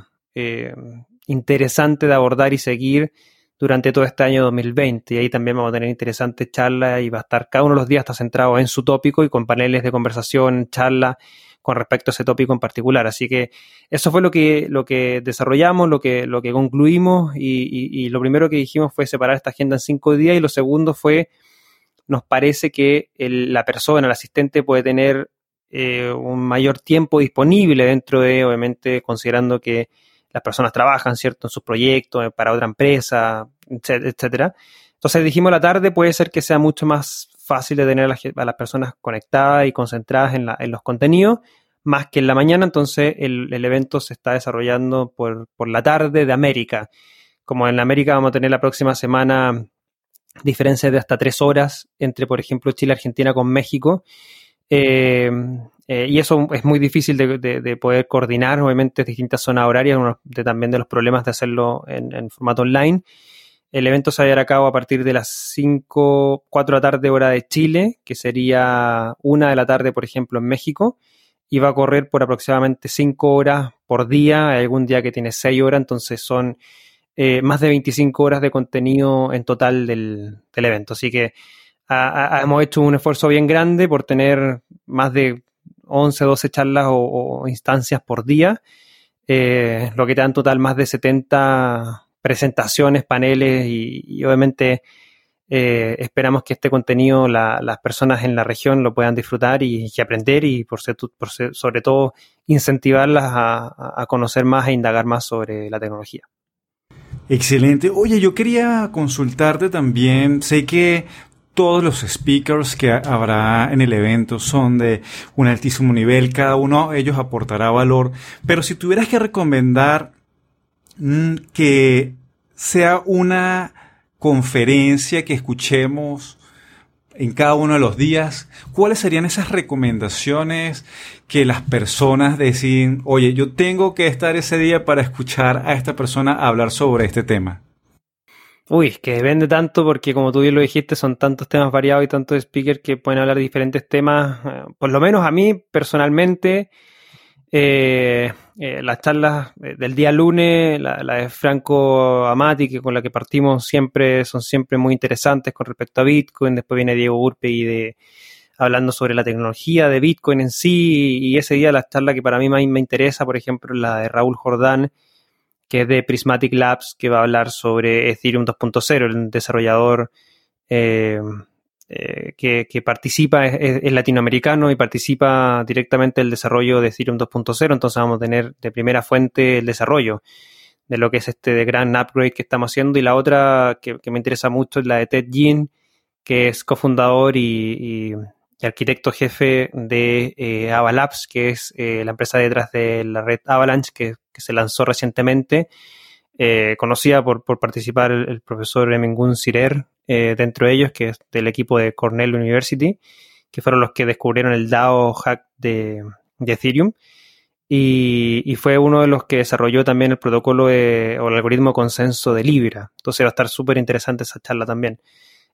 interesante 1.27 2.07
de 2.07 2.13
abordar 2.13 2.53
y 2.53 2.59
seguir 2.59 3.13
durante 3.59 3.93
todo 3.93 4.05
este 4.05 4.23
año 4.23 4.45
2020. 4.45 5.15
Y 5.15 5.19
ahí 5.19 5.31
también 5.31 5.57
vamos 5.57 5.71
a 5.71 5.73
tener 5.73 5.89
interesantes 5.89 6.51
charlas 6.51 7.03
y 7.03 7.11
va 7.11 7.19
a 7.19 7.21
estar 7.23 7.49
cada 7.51 7.65
uno 7.65 7.75
de 7.75 7.81
los 7.81 7.89
días 7.89 8.01
está 8.01 8.15
centrado 8.15 8.59
en 8.59 8.69
su 8.69 8.85
tópico 8.85 9.25
y 9.25 9.29
con 9.29 9.47
paneles 9.47 9.83
de 9.83 9.91
conversación, 9.91 10.69
charlas 10.71 11.17
con 11.67 11.75
respecto 11.75 12.11
a 12.11 12.13
ese 12.13 12.25
tópico 12.25 12.53
en 12.53 12.61
particular. 12.61 13.09
Así 13.09 13.29
que 13.29 13.51
eso 13.91 14.13
fue 14.13 14.23
lo 14.23 14.31
que, 14.31 14.69
lo 14.71 14.85
que 14.85 15.21
desarrollamos, 15.21 15.89
lo 15.89 15.99
que, 15.99 16.27
lo 16.27 16.41
que 16.41 16.53
concluimos 16.53 17.33
y, 17.35 18.09
lo 18.11 18.21
primero 18.21 18.49
que 18.49 18.57
dijimos 18.57 18.95
fue 18.95 19.07
separar 19.07 19.35
esta 19.35 19.51
agenda 19.51 19.75
en 19.75 19.81
cinco 19.81 20.17
días 20.17 20.37
y 20.37 20.41
lo 20.41 20.49
segundo 20.49 20.95
fue, 20.95 21.29
nos 22.07 22.23
parece 22.23 22.71
que 22.71 23.11
la 23.19 23.65
persona, 23.65 24.07
el 24.07 24.13
asistente 24.13 24.63
puede 24.63 24.85
tener 24.85 25.29
eh, 25.69 26.13
un 26.13 26.39
mayor 26.39 26.79
tiempo 26.79 27.19
disponible 27.19 27.85
dentro 27.85 28.21
de, 28.21 28.45
obviamente, 28.45 29.03
considerando 29.03 29.61
que 29.61 29.89
las 30.37 30.43
personas 30.43 30.71
trabajan, 30.71 31.17
¿cierto?, 31.17 31.47
en 31.47 31.51
sus 31.51 31.63
proyectos, 31.63 32.31
para 32.37 32.53
otra 32.53 32.67
empresa, 32.67 33.49
etcétera. 33.67 34.55
Entonces 34.93 35.25
dijimos 35.25 35.51
la 35.51 35.61
tarde 35.61 35.93
puede 35.93 36.13
ser 36.13 36.31
que 36.31 36.43
sea 36.43 36.59
mucho 36.59 36.85
más 36.85 37.31
fácil 37.39 37.79
de 37.79 37.87
tener 37.87 38.05
a, 38.05 38.45
las 38.45 38.55
personas 38.55 38.93
conectadas 39.01 39.67
y 39.67 39.73
concentradas 39.73 40.35
en, 40.35 40.71
los 40.71 40.83
contenidos, 40.83 41.39
más 41.85 42.09
que 42.09 42.19
en 42.19 42.27
la 42.27 42.35
mañana. 42.35 42.67
Entonces 42.67 43.15
el, 43.17 43.65
evento 43.65 43.99
se 43.99 44.13
está 44.13 44.33
desarrollando 44.33 45.11
por, 45.17 45.49
la 45.67 45.83
tarde 45.83 46.27
de 46.27 46.33
América. 46.35 46.91
Como 47.47 47.67
en 47.67 47.81
América 47.81 48.13
vamos 48.13 48.29
a 48.29 48.33
tener 48.33 48.51
la 48.51 48.61
próxima 48.61 48.95
semana 48.95 49.65
diferencias 50.45 50.93
de 50.93 50.99
hasta 50.99 51.17
tres 51.17 51.41
horas 51.41 51.89
entre, 51.99 52.27
por 52.27 52.41
ejemplo, 52.41 52.73
Chile, 52.73 52.93
Argentina 52.93 53.33
con 53.33 53.49
México. 53.49 54.05
Eh, 54.69 55.31
eh, 55.89 56.07
y 56.09 56.19
eso 56.19 56.49
es 56.53 56.65
muy 56.65 56.79
difícil 56.79 57.17
de, 57.17 57.77
poder 57.77 58.09
coordinar, 58.09 58.61
obviamente, 58.61 59.05
distintas 59.05 59.43
zonas 59.43 59.67
horarias, 59.67 59.99
uno 59.99 60.21
de, 60.25 60.45
también 60.45 60.71
de 60.71 60.79
los 60.79 60.87
problemas 60.87 61.25
de 61.25 61.31
hacerlo 61.31 61.85
en 61.87 62.31
formato 62.31 62.63
online. 62.63 63.03
El 63.73 63.87
evento 63.87 64.11
se 64.11 64.23
va 64.23 64.25
a 64.25 64.29
llevar 64.29 64.39
a 64.39 64.47
cabo 64.47 64.67
a 64.67 64.73
partir 64.73 65.05
de 65.05 65.13
las 65.13 65.29
5, 65.53 66.45
4 66.49 66.75
de 66.75 66.77
la 66.79 66.91
tarde 66.91 67.11
hora 67.11 67.31
de 67.31 67.47
Chile, 67.47 67.99
que 68.05 68.15
sería 68.15 69.15
1 69.23 69.49
de 69.49 69.57
la 69.57 69.67
tarde, 69.67 69.93
por 69.93 70.05
ejemplo, 70.05 70.39
en 70.39 70.47
México, 70.47 70.99
y 71.49 71.59
va 71.59 71.69
a 71.69 71.75
correr 71.75 72.09
por 72.09 72.23
aproximadamente 72.23 72.89
5 72.89 73.35
horas 73.35 73.73
por 73.87 74.09
día. 74.09 74.49
Hay 74.49 74.63
algún 74.63 74.87
día 74.87 75.03
que 75.03 75.13
tiene 75.13 75.33
6 75.33 75.63
horas, 75.63 75.81
entonces 75.81 76.23
son 76.23 76.59
eh, 77.17 77.43
más 77.43 77.61
de 77.61 77.69
25 77.69 78.23
horas 78.23 78.41
de 78.41 78.51
contenido 78.51 79.33
en 79.33 79.45
total 79.45 79.87
del, 79.87 80.39
evento. 80.55 80.95
Así 80.95 81.11
que 81.11 81.35
hemos 81.89 82.63
hecho 82.63 82.81
un 82.81 82.95
esfuerzo 82.95 83.29
bien 83.29 83.47
grande 83.47 83.89
por 83.89 84.03
tener 84.03 84.63
más 84.87 85.13
de 85.13 85.43
11, 85.87 86.25
12 86.25 86.51
charlas 86.51 86.87
o, 86.89 87.45
instancias 87.49 88.01
por 88.03 88.25
día, 88.25 88.63
eh, 89.27 89.91
lo 89.97 90.07
que 90.07 90.15
te 90.15 90.21
da 90.21 90.27
en 90.27 90.33
total 90.33 90.59
más 90.59 90.77
de 90.77 90.87
70 90.87 92.09
presentaciones, 92.21 93.05
paneles 93.05 93.67
y, 93.67 94.25
obviamente 94.25 94.83
eh, 95.49 95.95
esperamos 96.01 96.43
que 96.43 96.55
este 96.55 96.71
contenido 96.71 97.29
las 97.29 97.79
personas 97.79 98.25
en 98.25 98.35
la 98.35 98.43
región 98.43 98.83
lo 98.83 98.95
puedan 98.95 99.15
disfrutar 99.15 99.63
y, 99.63 99.89
aprender 100.01 100.45
y 100.45 100.65
por, 100.65 100.81
sobre 100.81 101.83
todo 101.83 102.15
incentivarlas 102.47 103.25
a, 103.29 104.07
conocer 104.09 104.45
más 104.45 104.67
e 104.67 104.73
indagar 104.73 105.05
más 105.05 105.25
sobre 105.25 105.71
la 105.71 105.79
tecnología. 105.79 106.23
Excelente. 107.29 107.91
Oye, 107.91 108.21
yo 108.21 108.35
quería 108.35 108.91
consultarte 108.93 109.69
también. 109.69 110.43
Sé 110.43 110.65
que 110.65 111.07
todos 111.57 111.83
los 111.83 112.03
speakers 112.07 112.77
que 112.77 112.93
habrá 112.93 113.73
en 113.73 113.81
el 113.81 113.93
evento 113.93 114.39
son 114.39 114.79
de 114.79 115.03
un 115.35 115.49
altísimo 115.49 115.93
nivel, 115.93 116.33
cada 116.33 116.55
uno 116.55 116.91
de 116.91 117.01
ellos 117.01 117.19
aportará 117.19 117.73
valor, 117.73 118.13
pero 118.47 118.63
si 118.63 118.77
tuvieras 118.77 119.09
que 119.09 119.19
recomendar 119.19 120.13
Mm, 120.99 121.37
que 121.53 122.15
sea 122.55 123.03
una 123.05 123.75
conferencia 124.19 125.27
que 125.27 125.35
escuchemos 125.35 126.39
en 127.15 127.33
cada 127.33 127.55
uno 127.55 127.75
de 127.75 127.81
los 127.81 127.97
días, 127.97 128.49
¿cuáles 128.73 128.99
serían 128.99 129.27
esas 129.27 129.51
recomendaciones 129.51 130.85
que 131.29 131.45
las 131.45 131.63
personas 131.63 132.39
deciden, 132.39 133.03
oye, 133.05 133.35
yo 133.35 133.53
tengo 133.53 133.95
que 133.95 134.07
estar 134.07 134.37
ese 134.37 134.59
día 134.59 134.85
para 134.85 135.03
escuchar 135.03 135.65
a 135.67 135.75
esta 135.75 135.97
persona 135.97 136.33
hablar 136.33 136.71
sobre 136.71 137.05
este 137.05 137.23
tema? 137.23 137.63
Uy, 138.69 138.91
que 139.03 139.15
depende 139.15 139.47
tanto 139.47 139.85
porque 139.85 140.13
como 140.13 140.33
tú 140.33 140.41
bien 140.41 140.55
lo 140.55 140.61
dijiste, 140.61 140.97
son 140.97 141.17
tantos 141.17 141.49
temas 141.49 141.71
variados 141.71 142.05
y 142.05 142.09
tantos 142.09 142.43
speakers 142.43 142.81
que 142.83 142.97
pueden 142.97 143.21
hablar 143.21 143.37
de 143.37 143.43
diferentes 143.43 143.89
temas. 143.89 144.41
Eh, 144.45 144.65
por 144.79 144.91
lo 144.91 145.01
menos 145.01 145.25
a 145.25 145.31
mí 145.31 145.55
personalmente, 145.71 146.71
eh, 147.53 148.33
eh, 148.59 148.83
las 148.83 149.01
charlas 149.01 149.53
eh, 149.63 149.77
del 149.79 149.95
día 149.95 150.11
lunes, 150.11 150.81
la, 150.81 150.97
de 150.97 151.29
Franco 151.29 152.27
Amati, 152.27 152.69
que 152.69 152.81
con 152.81 152.93
la 152.93 153.03
que 153.03 153.11
partimos 153.11 153.65
siempre, 153.65 154.25
son 154.25 154.43
siempre 154.43 154.79
muy 154.79 154.93
interesantes 154.93 155.55
con 155.55 155.67
respecto 155.67 156.01
a 156.01 156.05
Bitcoin. 156.05 156.55
Después 156.57 156.77
viene 156.77 156.95
Diego 156.95 157.19
Urpe 157.23 157.49
de, 157.49 157.97
hablando 158.59 158.93
sobre 158.93 159.15
la 159.15 159.25
tecnología 159.25 159.89
de 159.89 160.01
Bitcoin 160.01 160.41
en 160.41 160.51
sí. 160.51 161.19
Y 161.21 161.39
ese 161.39 161.55
día 161.55 161.73
la 161.73 161.87
charla 161.89 162.15
que 162.15 162.23
para 162.23 162.39
mí 162.39 162.49
más 162.49 162.67
me 162.67 162.81
interesa, 162.81 163.25
por 163.25 163.37
ejemplo, 163.37 163.75
la 163.75 164.01
de 164.01 164.09
Raúl 164.09 164.37
Jordán, 164.37 164.91
que 165.69 165.83
es 165.83 165.89
de 165.89 166.03
Prismatic 166.03 166.53
Labs, 166.55 166.95
que 166.99 167.09
va 167.09 167.19
a 167.19 167.23
hablar 167.23 167.51
sobre 167.51 168.11
Ethereum 168.11 168.45
2.0, 168.45 169.05
el 169.05 169.31
desarrollador 169.31 170.11
eh, 170.69 171.21
eh, 171.89 172.35
que, 172.37 172.83
participa, 172.83 173.47
es, 173.47 173.93
latinoamericano 173.93 174.71
y 174.71 174.77
participa 174.77 175.65
directamente 175.67 176.21
el 176.21 176.31
desarrollo 176.31 176.81
de 176.81 176.89
Ethereum 176.89 177.19
2.0, 177.19 177.73
entonces 177.73 178.01
vamos 178.01 178.17
a 178.17 178.25
tener 178.25 178.55
de 178.61 178.73
primera 178.73 179.03
fuente 179.03 179.59
el 179.59 179.67
desarrollo 179.67 180.23
de 180.89 180.99
lo 180.99 181.11
que 181.11 181.19
es 181.19 181.29
este 181.29 181.65
gran 181.65 181.97
upgrade 181.97 182.33
que 182.33 182.43
estamos 182.43 182.73
haciendo. 182.73 182.99
Y 182.99 183.03
la 183.03 183.15
otra 183.15 183.79
que, 183.81 183.99
me 184.11 184.19
interesa 184.19 184.51
mucho 184.51 184.81
es 184.81 184.87
la 184.87 184.97
de 184.97 185.07
Ted 185.07 185.27
Jean, 185.31 185.71
que 186.25 186.49
es 186.49 186.65
cofundador 186.65 187.37
y, 187.37 188.15
arquitecto 188.63 189.13
jefe 189.13 189.71
de 189.73 190.35
eh, 190.37 190.73
Avalabs, 190.73 191.27
que 191.27 191.51
es 191.51 191.75
eh, 191.77 192.03
la 192.05 192.13
empresa 192.13 192.39
detrás 192.39 192.71
de 192.73 193.05
la 193.05 193.23
red 193.23 193.41
Avalanche 193.45 193.91
que, 193.93 194.15
se 194.39 194.53
lanzó 194.53 194.85
recientemente, 194.85 195.69
conocida 196.77 197.25
por, 197.25 197.43
participar 197.59 198.13
el, 198.13 198.43
profesor 198.43 198.93
Emengun 198.93 199.35
Sirer, 199.35 199.87
eh, 200.07 200.35
dentro 200.37 200.67
de 200.67 200.75
ellos, 200.75 200.93
que 200.93 201.09
es 201.09 201.19
del 201.33 201.49
equipo 201.49 201.79
de 201.79 201.95
Cornell 201.95 202.35
University, 202.35 203.01
que 203.51 203.63
fueron 203.63 203.81
los 203.81 203.93
que 203.93 204.05
descubrieron 204.05 204.53
el 204.53 204.69
DAO 204.69 205.15
hack 205.15 205.47
de, 205.57 206.05
Ethereum. 206.41 206.93
Y, 207.69 208.55
fue 208.57 208.77
uno 208.79 209.01
de 209.01 209.09
los 209.09 209.25
que 209.25 209.39
desarrolló 209.39 209.85
también 209.85 210.13
el 210.13 210.19
protocolo 210.19 210.65
o 210.65 210.69
el 210.69 211.19
algoritmo 211.19 211.73
consenso 211.73 212.35
de 212.35 212.45
Libra. 212.45 212.93
Entonces 212.99 213.25
va 213.25 213.29
a 213.29 213.31
estar 213.31 213.49
súper 213.49 213.79
interesante 213.79 214.25
esa 214.25 214.39
charla 214.39 214.67
también. 214.67 215.01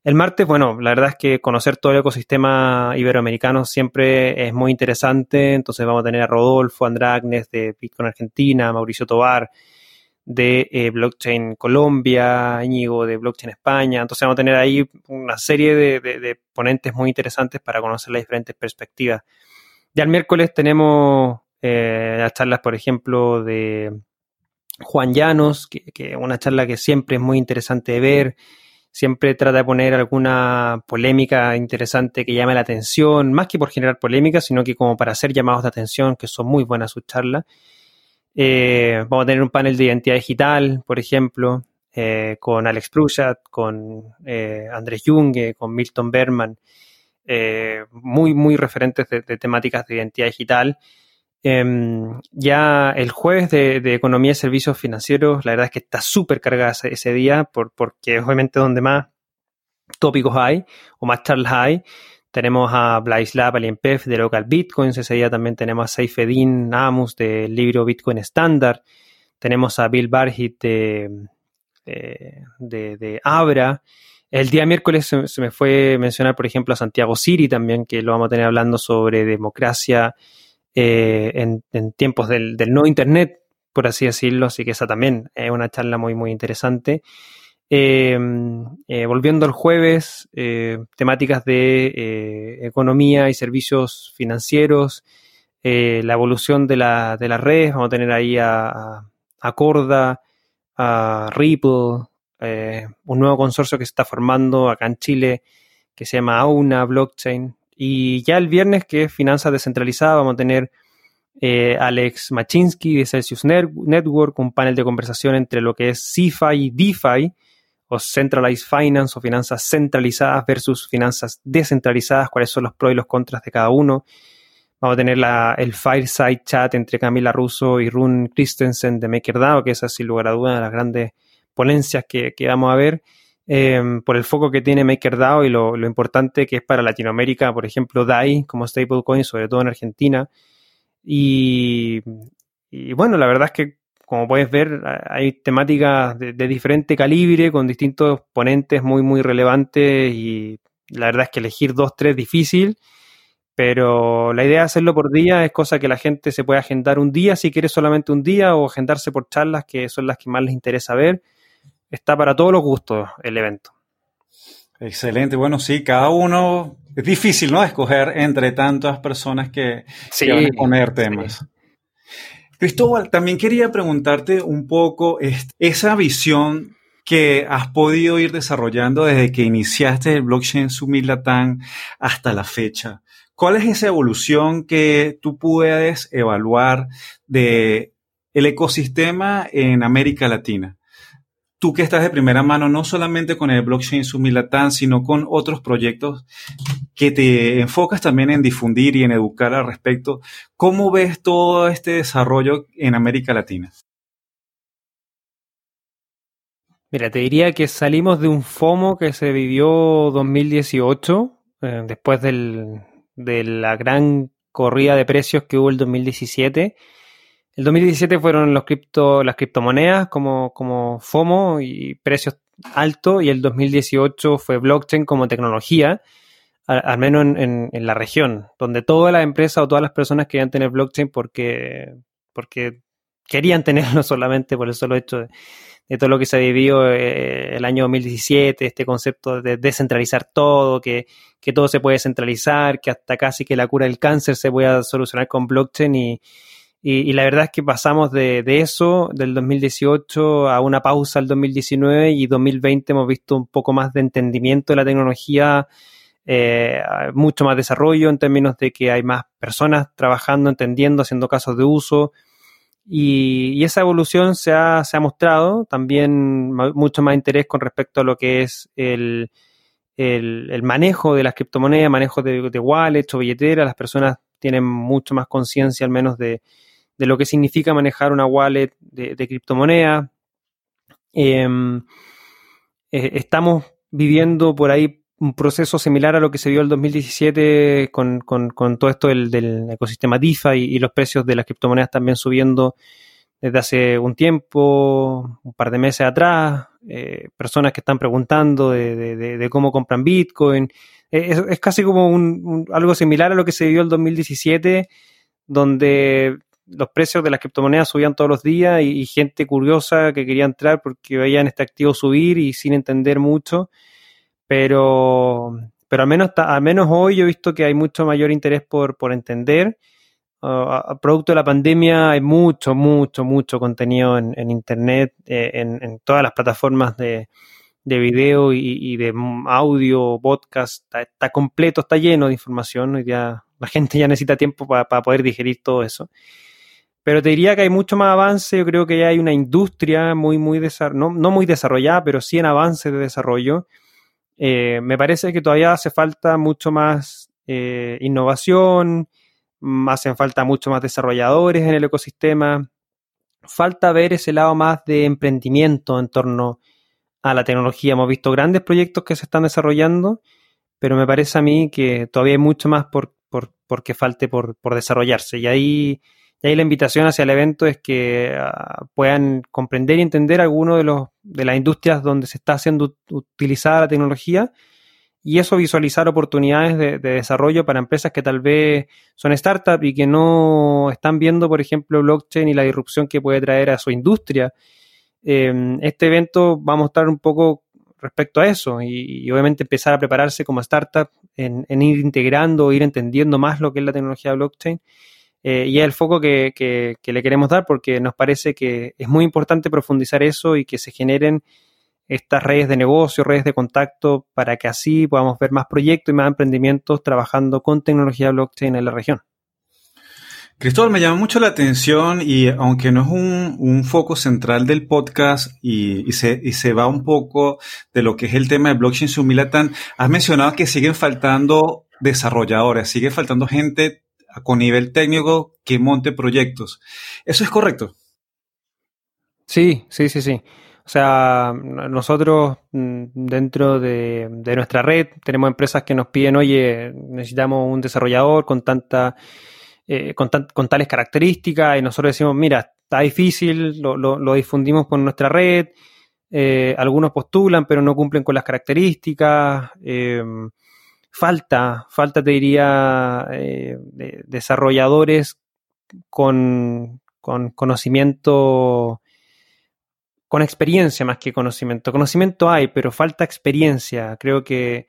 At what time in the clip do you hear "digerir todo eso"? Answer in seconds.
335.22-336.10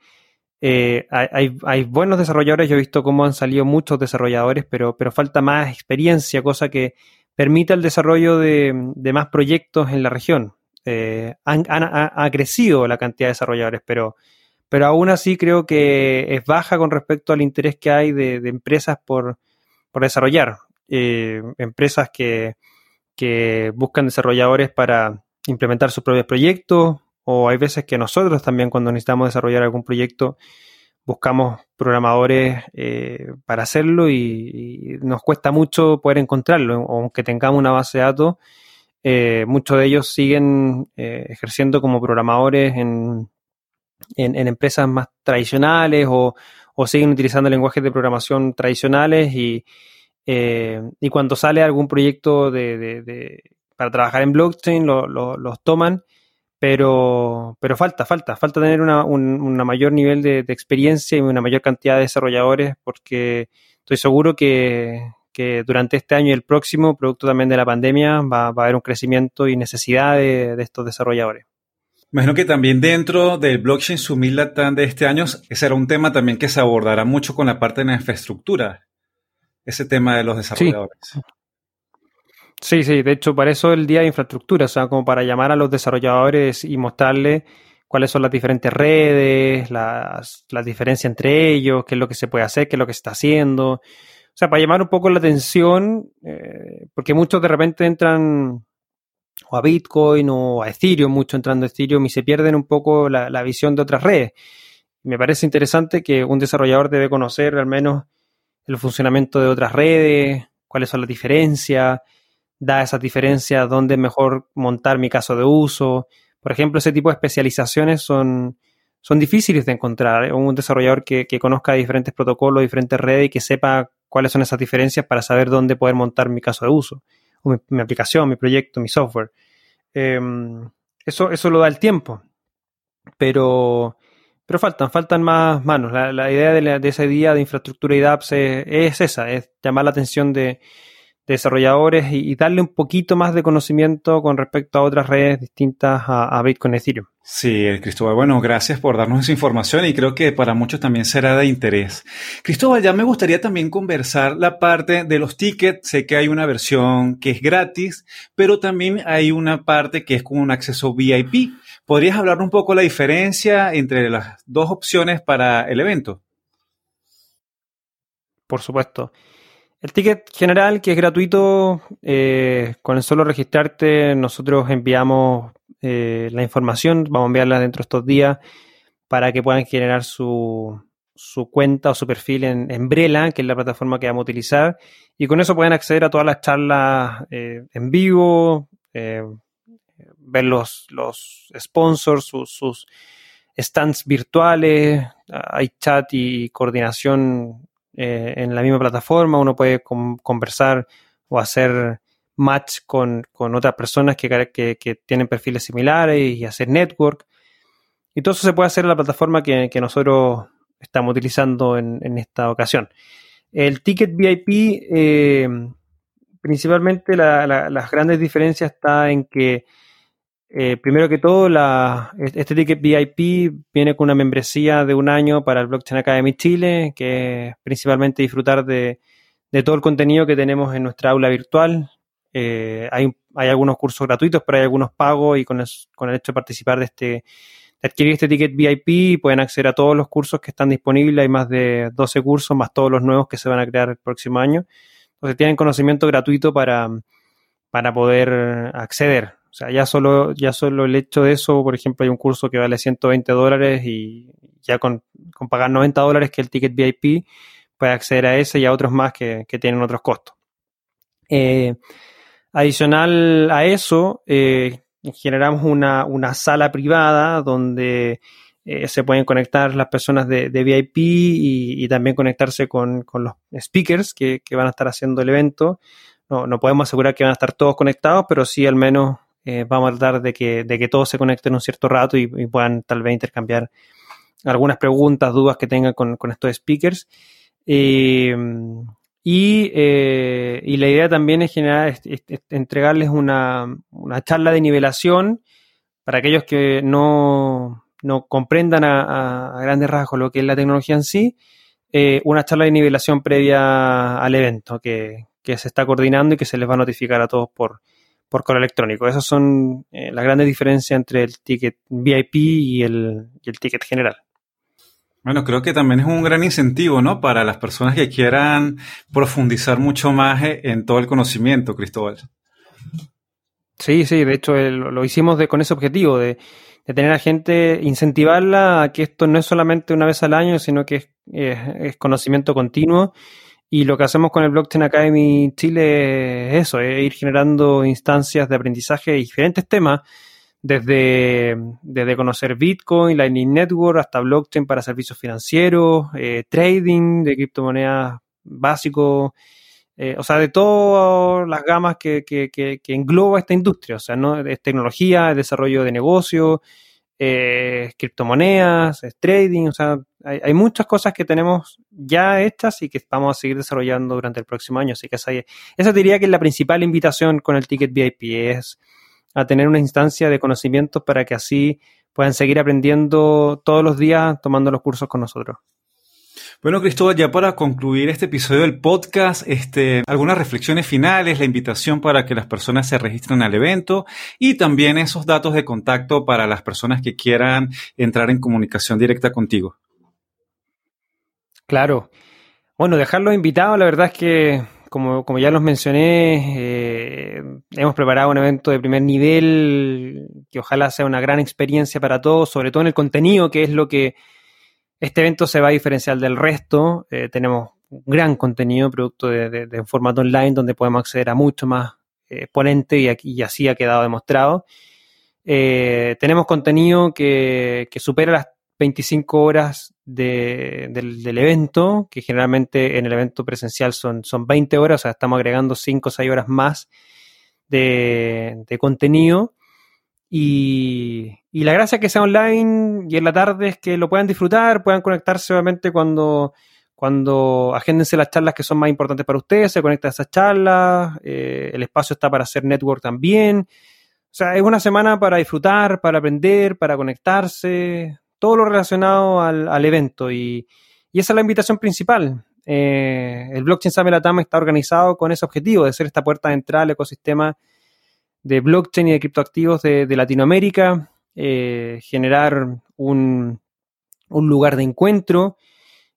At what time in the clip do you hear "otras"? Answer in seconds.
103.82-104.02, 109.48-109.72, 144.82-145.08, 203.32-203.74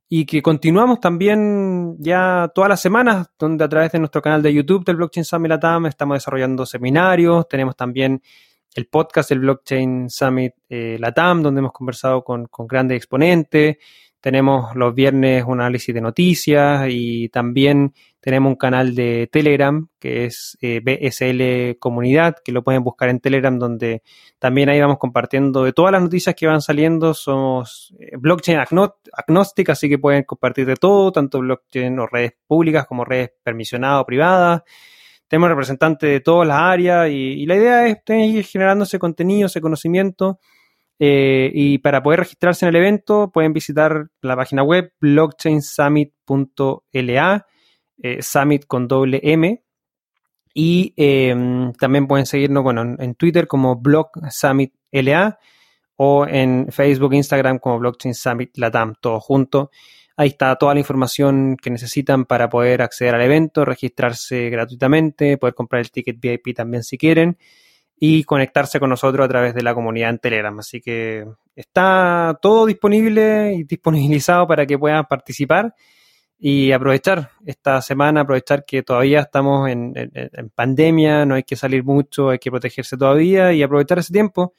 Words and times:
y 0.09 0.25
que 0.25 0.41
continuamos 0.41 0.99
también 0.99 1.95
ya 1.97 2.51
todas 2.53 2.67
las 2.67 2.81
semanas, 2.81 3.29
donde 3.39 3.63
a 3.63 3.69
través 3.69 3.93
de 3.93 3.99
nuestro 3.99 4.21
canal 4.21 4.41
de 4.41 4.53
YouTube 4.53 4.83
del 4.83 4.97
Blockchain 4.97 5.23
Summit 5.23 5.51
Latam 5.51 5.85
estamos 5.85 6.17
desarrollando 6.17 6.65
seminarios, 6.65 7.47
tenemos 7.47 7.77
también 7.77 8.21
el 8.77 8.85
podcast 8.85 9.29
del 9.29 9.39
Blockchain 9.39 10.09
Summit 10.09 10.53
eh, 10.69 10.97
Latam, 10.99 11.41
donde 11.41 11.59
hemos 11.59 11.73
conversado 11.73 12.23
con, 12.23 12.45
con 12.45 12.67
grandes 12.67 12.97
exponentes, 12.97 13.77
tenemos 14.21 14.75
los 14.75 14.93
viernes 14.93 15.45
un 15.47 15.61
análisis 15.61 15.95
de 15.95 16.01
noticias 16.01 16.87
y 16.89 17.29
también 17.29 17.93
tenemos 18.19 18.49
un 18.49 18.55
canal 18.55 18.93
de 18.93 19.29
Telegram 19.31 19.87
que 19.99 20.25
es 20.25 20.57
eh, 20.61 20.79
BSL 20.83 21.79
Comunidad, 21.79 22.35
que 22.43 22.51
lo 22.51 22.63
pueden 22.63 22.83
buscar 22.83 23.09
en 23.09 23.19
Telegram, 23.19 23.57
donde 23.57 24.03
también 24.37 24.69
ahí 24.69 24.79
vamos 24.79 24.97
compartiendo 24.97 25.63
de 25.63 25.73
todas 25.73 25.91
las 25.91 26.01
noticias 26.01 26.35
que 26.35 26.45
van 26.45 26.61
saliendo. 26.61 27.13
Somos 27.13 27.95
eh, 27.99 28.11
blockchain 28.17 28.59
agnóstica, 28.59 29.71
así 29.71 29.87
que 29.89 29.97
pueden 29.97 30.23
compartir 30.23 30.65
de 30.65 30.75
todo, 30.75 31.11
tanto 31.11 31.39
blockchain 31.39 31.97
o 31.97 32.05
redes 32.05 32.33
públicas 32.45 32.85
como 32.85 33.05
redes 33.05 33.31
permisionadas 33.43 34.01
o 34.01 34.05
privadas. 34.05 34.63
Tenemos 35.27 35.49
representantes 35.49 36.09
de 36.09 36.19
todas 36.21 36.47
las 36.47 36.59
áreas 36.59 37.09
y, 37.09 37.45
la 37.45 37.55
idea 37.55 37.87
es 37.87 37.97
ir 38.07 38.45
generando 38.45 38.85
ese 38.85 38.99
contenido, 38.99 39.47
ese 39.47 39.61
conocimiento 39.61 40.39
eh, 40.99 41.51
y 41.53 41.77
para 41.79 42.01
poder 42.01 42.21
registrarse 42.21 42.65
en 42.65 42.69
el 42.69 42.77
evento 42.77 43.29
pueden 43.31 43.51
visitar 43.53 44.07
la 44.21 44.35
página 44.35 44.63
web 44.63 44.91
blockchainsummit.la, 44.99 47.45
eh, 48.01 48.21
summit 48.21 48.65
con 48.65 48.87
doble 48.87 49.19
M. 49.23 49.63
Y 50.53 50.93
em, 50.97 51.71
también 51.73 52.07
pueden 52.07 52.25
seguirnos 52.25 52.63
bueno, 52.63 52.81
en, 52.81 53.15
Twitter 53.15 53.47
como 53.47 53.75
Block 53.75 54.17
Summit 54.31 54.73
o 55.97 56.25
en 56.27 56.71
Facebook 56.71 57.13
Instagram 57.13 57.59
como 57.59 57.77
Blockchain 57.77 58.15
Summit 58.15 58.57
Latam, 58.57 58.95
todo 58.99 59.19
junto. 59.19 59.69
Ahí 60.19 60.29
está 60.29 60.55
toda 60.55 60.73
la 60.73 60.79
información 60.79 61.55
que 61.61 61.69
necesitan 61.69 62.25
para 62.25 62.49
poder 62.49 62.81
acceder 62.81 63.13
al 63.13 63.21
evento, 63.21 63.63
registrarse 63.63 64.49
gratuitamente, 64.49 65.37
poder 65.37 65.53
comprar 65.53 65.79
el 65.79 65.91
ticket 65.91 66.19
VIP 66.19 66.55
también 66.55 66.83
si 66.83 66.97
quieren 66.97 67.37
y 67.99 68.23
conectarse 68.23 68.79
con 68.79 68.89
nosotros 68.89 69.23
a 69.23 69.29
través 69.29 69.53
de 69.53 69.61
la 69.61 69.75
comunidad 69.75 70.09
en 70.09 70.17
Telegram. 70.17 70.57
Así 70.57 70.81
que 70.81 71.23
está 71.55 72.37
todo 72.41 72.65
disponible 72.65 73.53
y 73.53 73.63
disponibilizado 73.63 74.47
para 74.47 74.65
que 74.65 74.79
puedan 74.79 75.05
participar 75.05 75.75
y 76.39 76.71
aprovechar 76.71 77.31
esta 77.45 77.79
semana, 77.83 78.21
aprovechar 78.21 78.65
que 78.65 78.81
todavía 78.81 79.21
estamos 79.21 79.69
en, 79.69 79.93
pandemia, 80.55 81.25
no 81.25 81.35
hay 81.35 81.43
que 81.43 81.55
salir 81.55 81.83
mucho, 81.83 82.29
hay 82.29 82.39
que 82.39 82.49
protegerse 82.49 82.97
todavía 82.97 83.53
y 83.53 83.61
aprovechar 83.61 83.99
ese 83.99 84.13
tiempo 84.13 84.53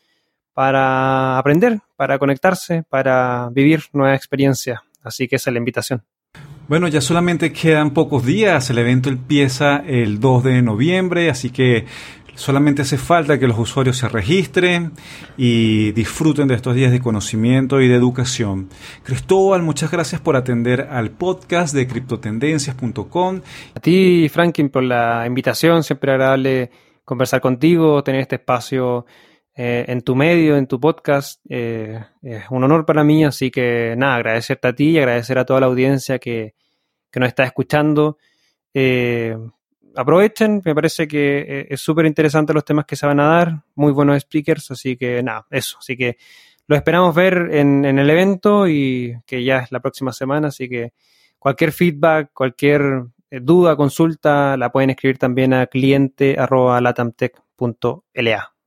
para 0.53 1.37
aprender, 1.39 1.81
para 1.97 2.17
conectarse, 2.19 2.85
para 2.89 3.49
vivir 3.53 3.83
nuevas 3.93 4.17
experiencias. 4.17 4.88
Así 5.03 5.29
que 5.29 5.37
esa 5.37 5.51
es 5.51 5.55
la 5.55 5.59
invitación. 5.59 6.03
Bueno, 6.69 6.87
ya 6.89 7.01
solamente 7.01 7.51
quedan 7.53 7.93
pocos 7.93 8.27
días, 8.27 8.69
el 8.69 8.79
evento 8.79 9.09
empieza 9.09 9.79
el 9.79 10.21
2 10.21 10.45
de 10.45 10.63
noviembre, 10.63 11.31
así 11.31 11.49
que 11.49 11.87
Solamente 12.39 12.83
hace 12.83 12.99
falta 12.99 13.37
que 13.37 13.49
los 13.49 13.59
usuarios 13.59 13.97
se 13.97 14.09
registren 14.09 14.93
y 15.37 15.91
disfruten 15.91 16.47
de 16.47 16.55
estos 16.55 16.77
días 16.77 16.93
de 16.93 17.01
conocimiento 17.01 17.81
y 17.81 17.89
de 17.89 17.97
educación. 17.97 18.69
Cristóbal, 19.03 19.65
muchas 19.65 19.91
gracias 19.91 20.21
por 20.21 20.37
atender 20.37 20.87
al 20.89 21.11
podcast 21.11 21.75
de 21.75 21.89
criptotendencias.com. 21.89 23.41
A 23.75 23.81
ti, 23.81 24.29
Franklin, 24.29 24.69
por 24.69 24.85
la 24.85 25.27
invitación. 25.27 25.83
Siempre 25.83 26.13
agradable 26.13 26.71
conversar 27.05 27.41
contigo, 27.41 28.05
tener 28.05 28.21
este 28.21 28.37
espacio 28.37 29.05
eh, 29.61 29.87
en 29.89 30.03
tu 30.03 30.15
medio, 30.15 30.57
en 30.57 30.69
tu 30.69 30.79
podcast. 30.79 31.41
Eh, 31.49 31.99
es 32.23 32.45
un 32.51 32.63
honor 32.63 32.87
para 32.87 33.03
mí, 33.03 33.25
así 33.25 33.51
que 33.51 33.97
nada, 33.99 34.15
agradecerte 34.15 34.69
a 34.69 34.73
ti 34.73 34.91
y 34.91 34.99
agradecer 34.99 35.37
a 35.37 35.45
toda 35.45 35.59
la 35.59 35.67
audiencia 35.67 36.21
que, 36.21 36.55
que 37.11 37.19
nos 37.19 37.29
está 37.29 37.43
escuchando. 37.43 38.19
Eh, 38.73 39.37
aprovechen, 39.97 40.63
me 40.65 40.77
parece 40.77 41.09
que 41.09 41.41
eh, 41.41 41.67
es 41.71 41.81
súper 41.81 42.07
interesante 42.07 42.55
los 42.55 42.65
temas 42.65 42.85
que 42.87 42.95
se 42.95 43.05
van 43.05 43.19
a 43.19 43.27
dar, 43.27 43.65
muy 43.75 43.91
buenos 43.91 44.23
speakers, 44.23 44.71
así 44.71 44.97
que 44.97 45.25
nada, 45.25 45.45
eso, 45.51 45.79
así 45.81 45.97
que 45.97 46.19
lo 46.69 46.77
esperamos 46.77 47.13
ver 47.13 47.49
en, 47.51 47.85
el 47.85 48.11
evento 48.11 48.69
y 48.69 49.17
que 49.27 49.43
ya 49.43 49.59
es 49.59 49.73
la 49.73 49.81
próxima 49.81 50.13
semana, 50.13 50.47
así 50.49 50.69
que 50.69 50.93
cualquier 51.37 51.73
feedback, 51.73 52.31
cualquier 52.33 53.07
duda, 53.29 53.75
consulta, 53.75 54.57
la 54.57 54.71
pueden 54.71 54.91
escribir 54.91 55.19
también 55.19 55.53
a 55.53 55.67
cliente.latamtech.la. 55.67 58.58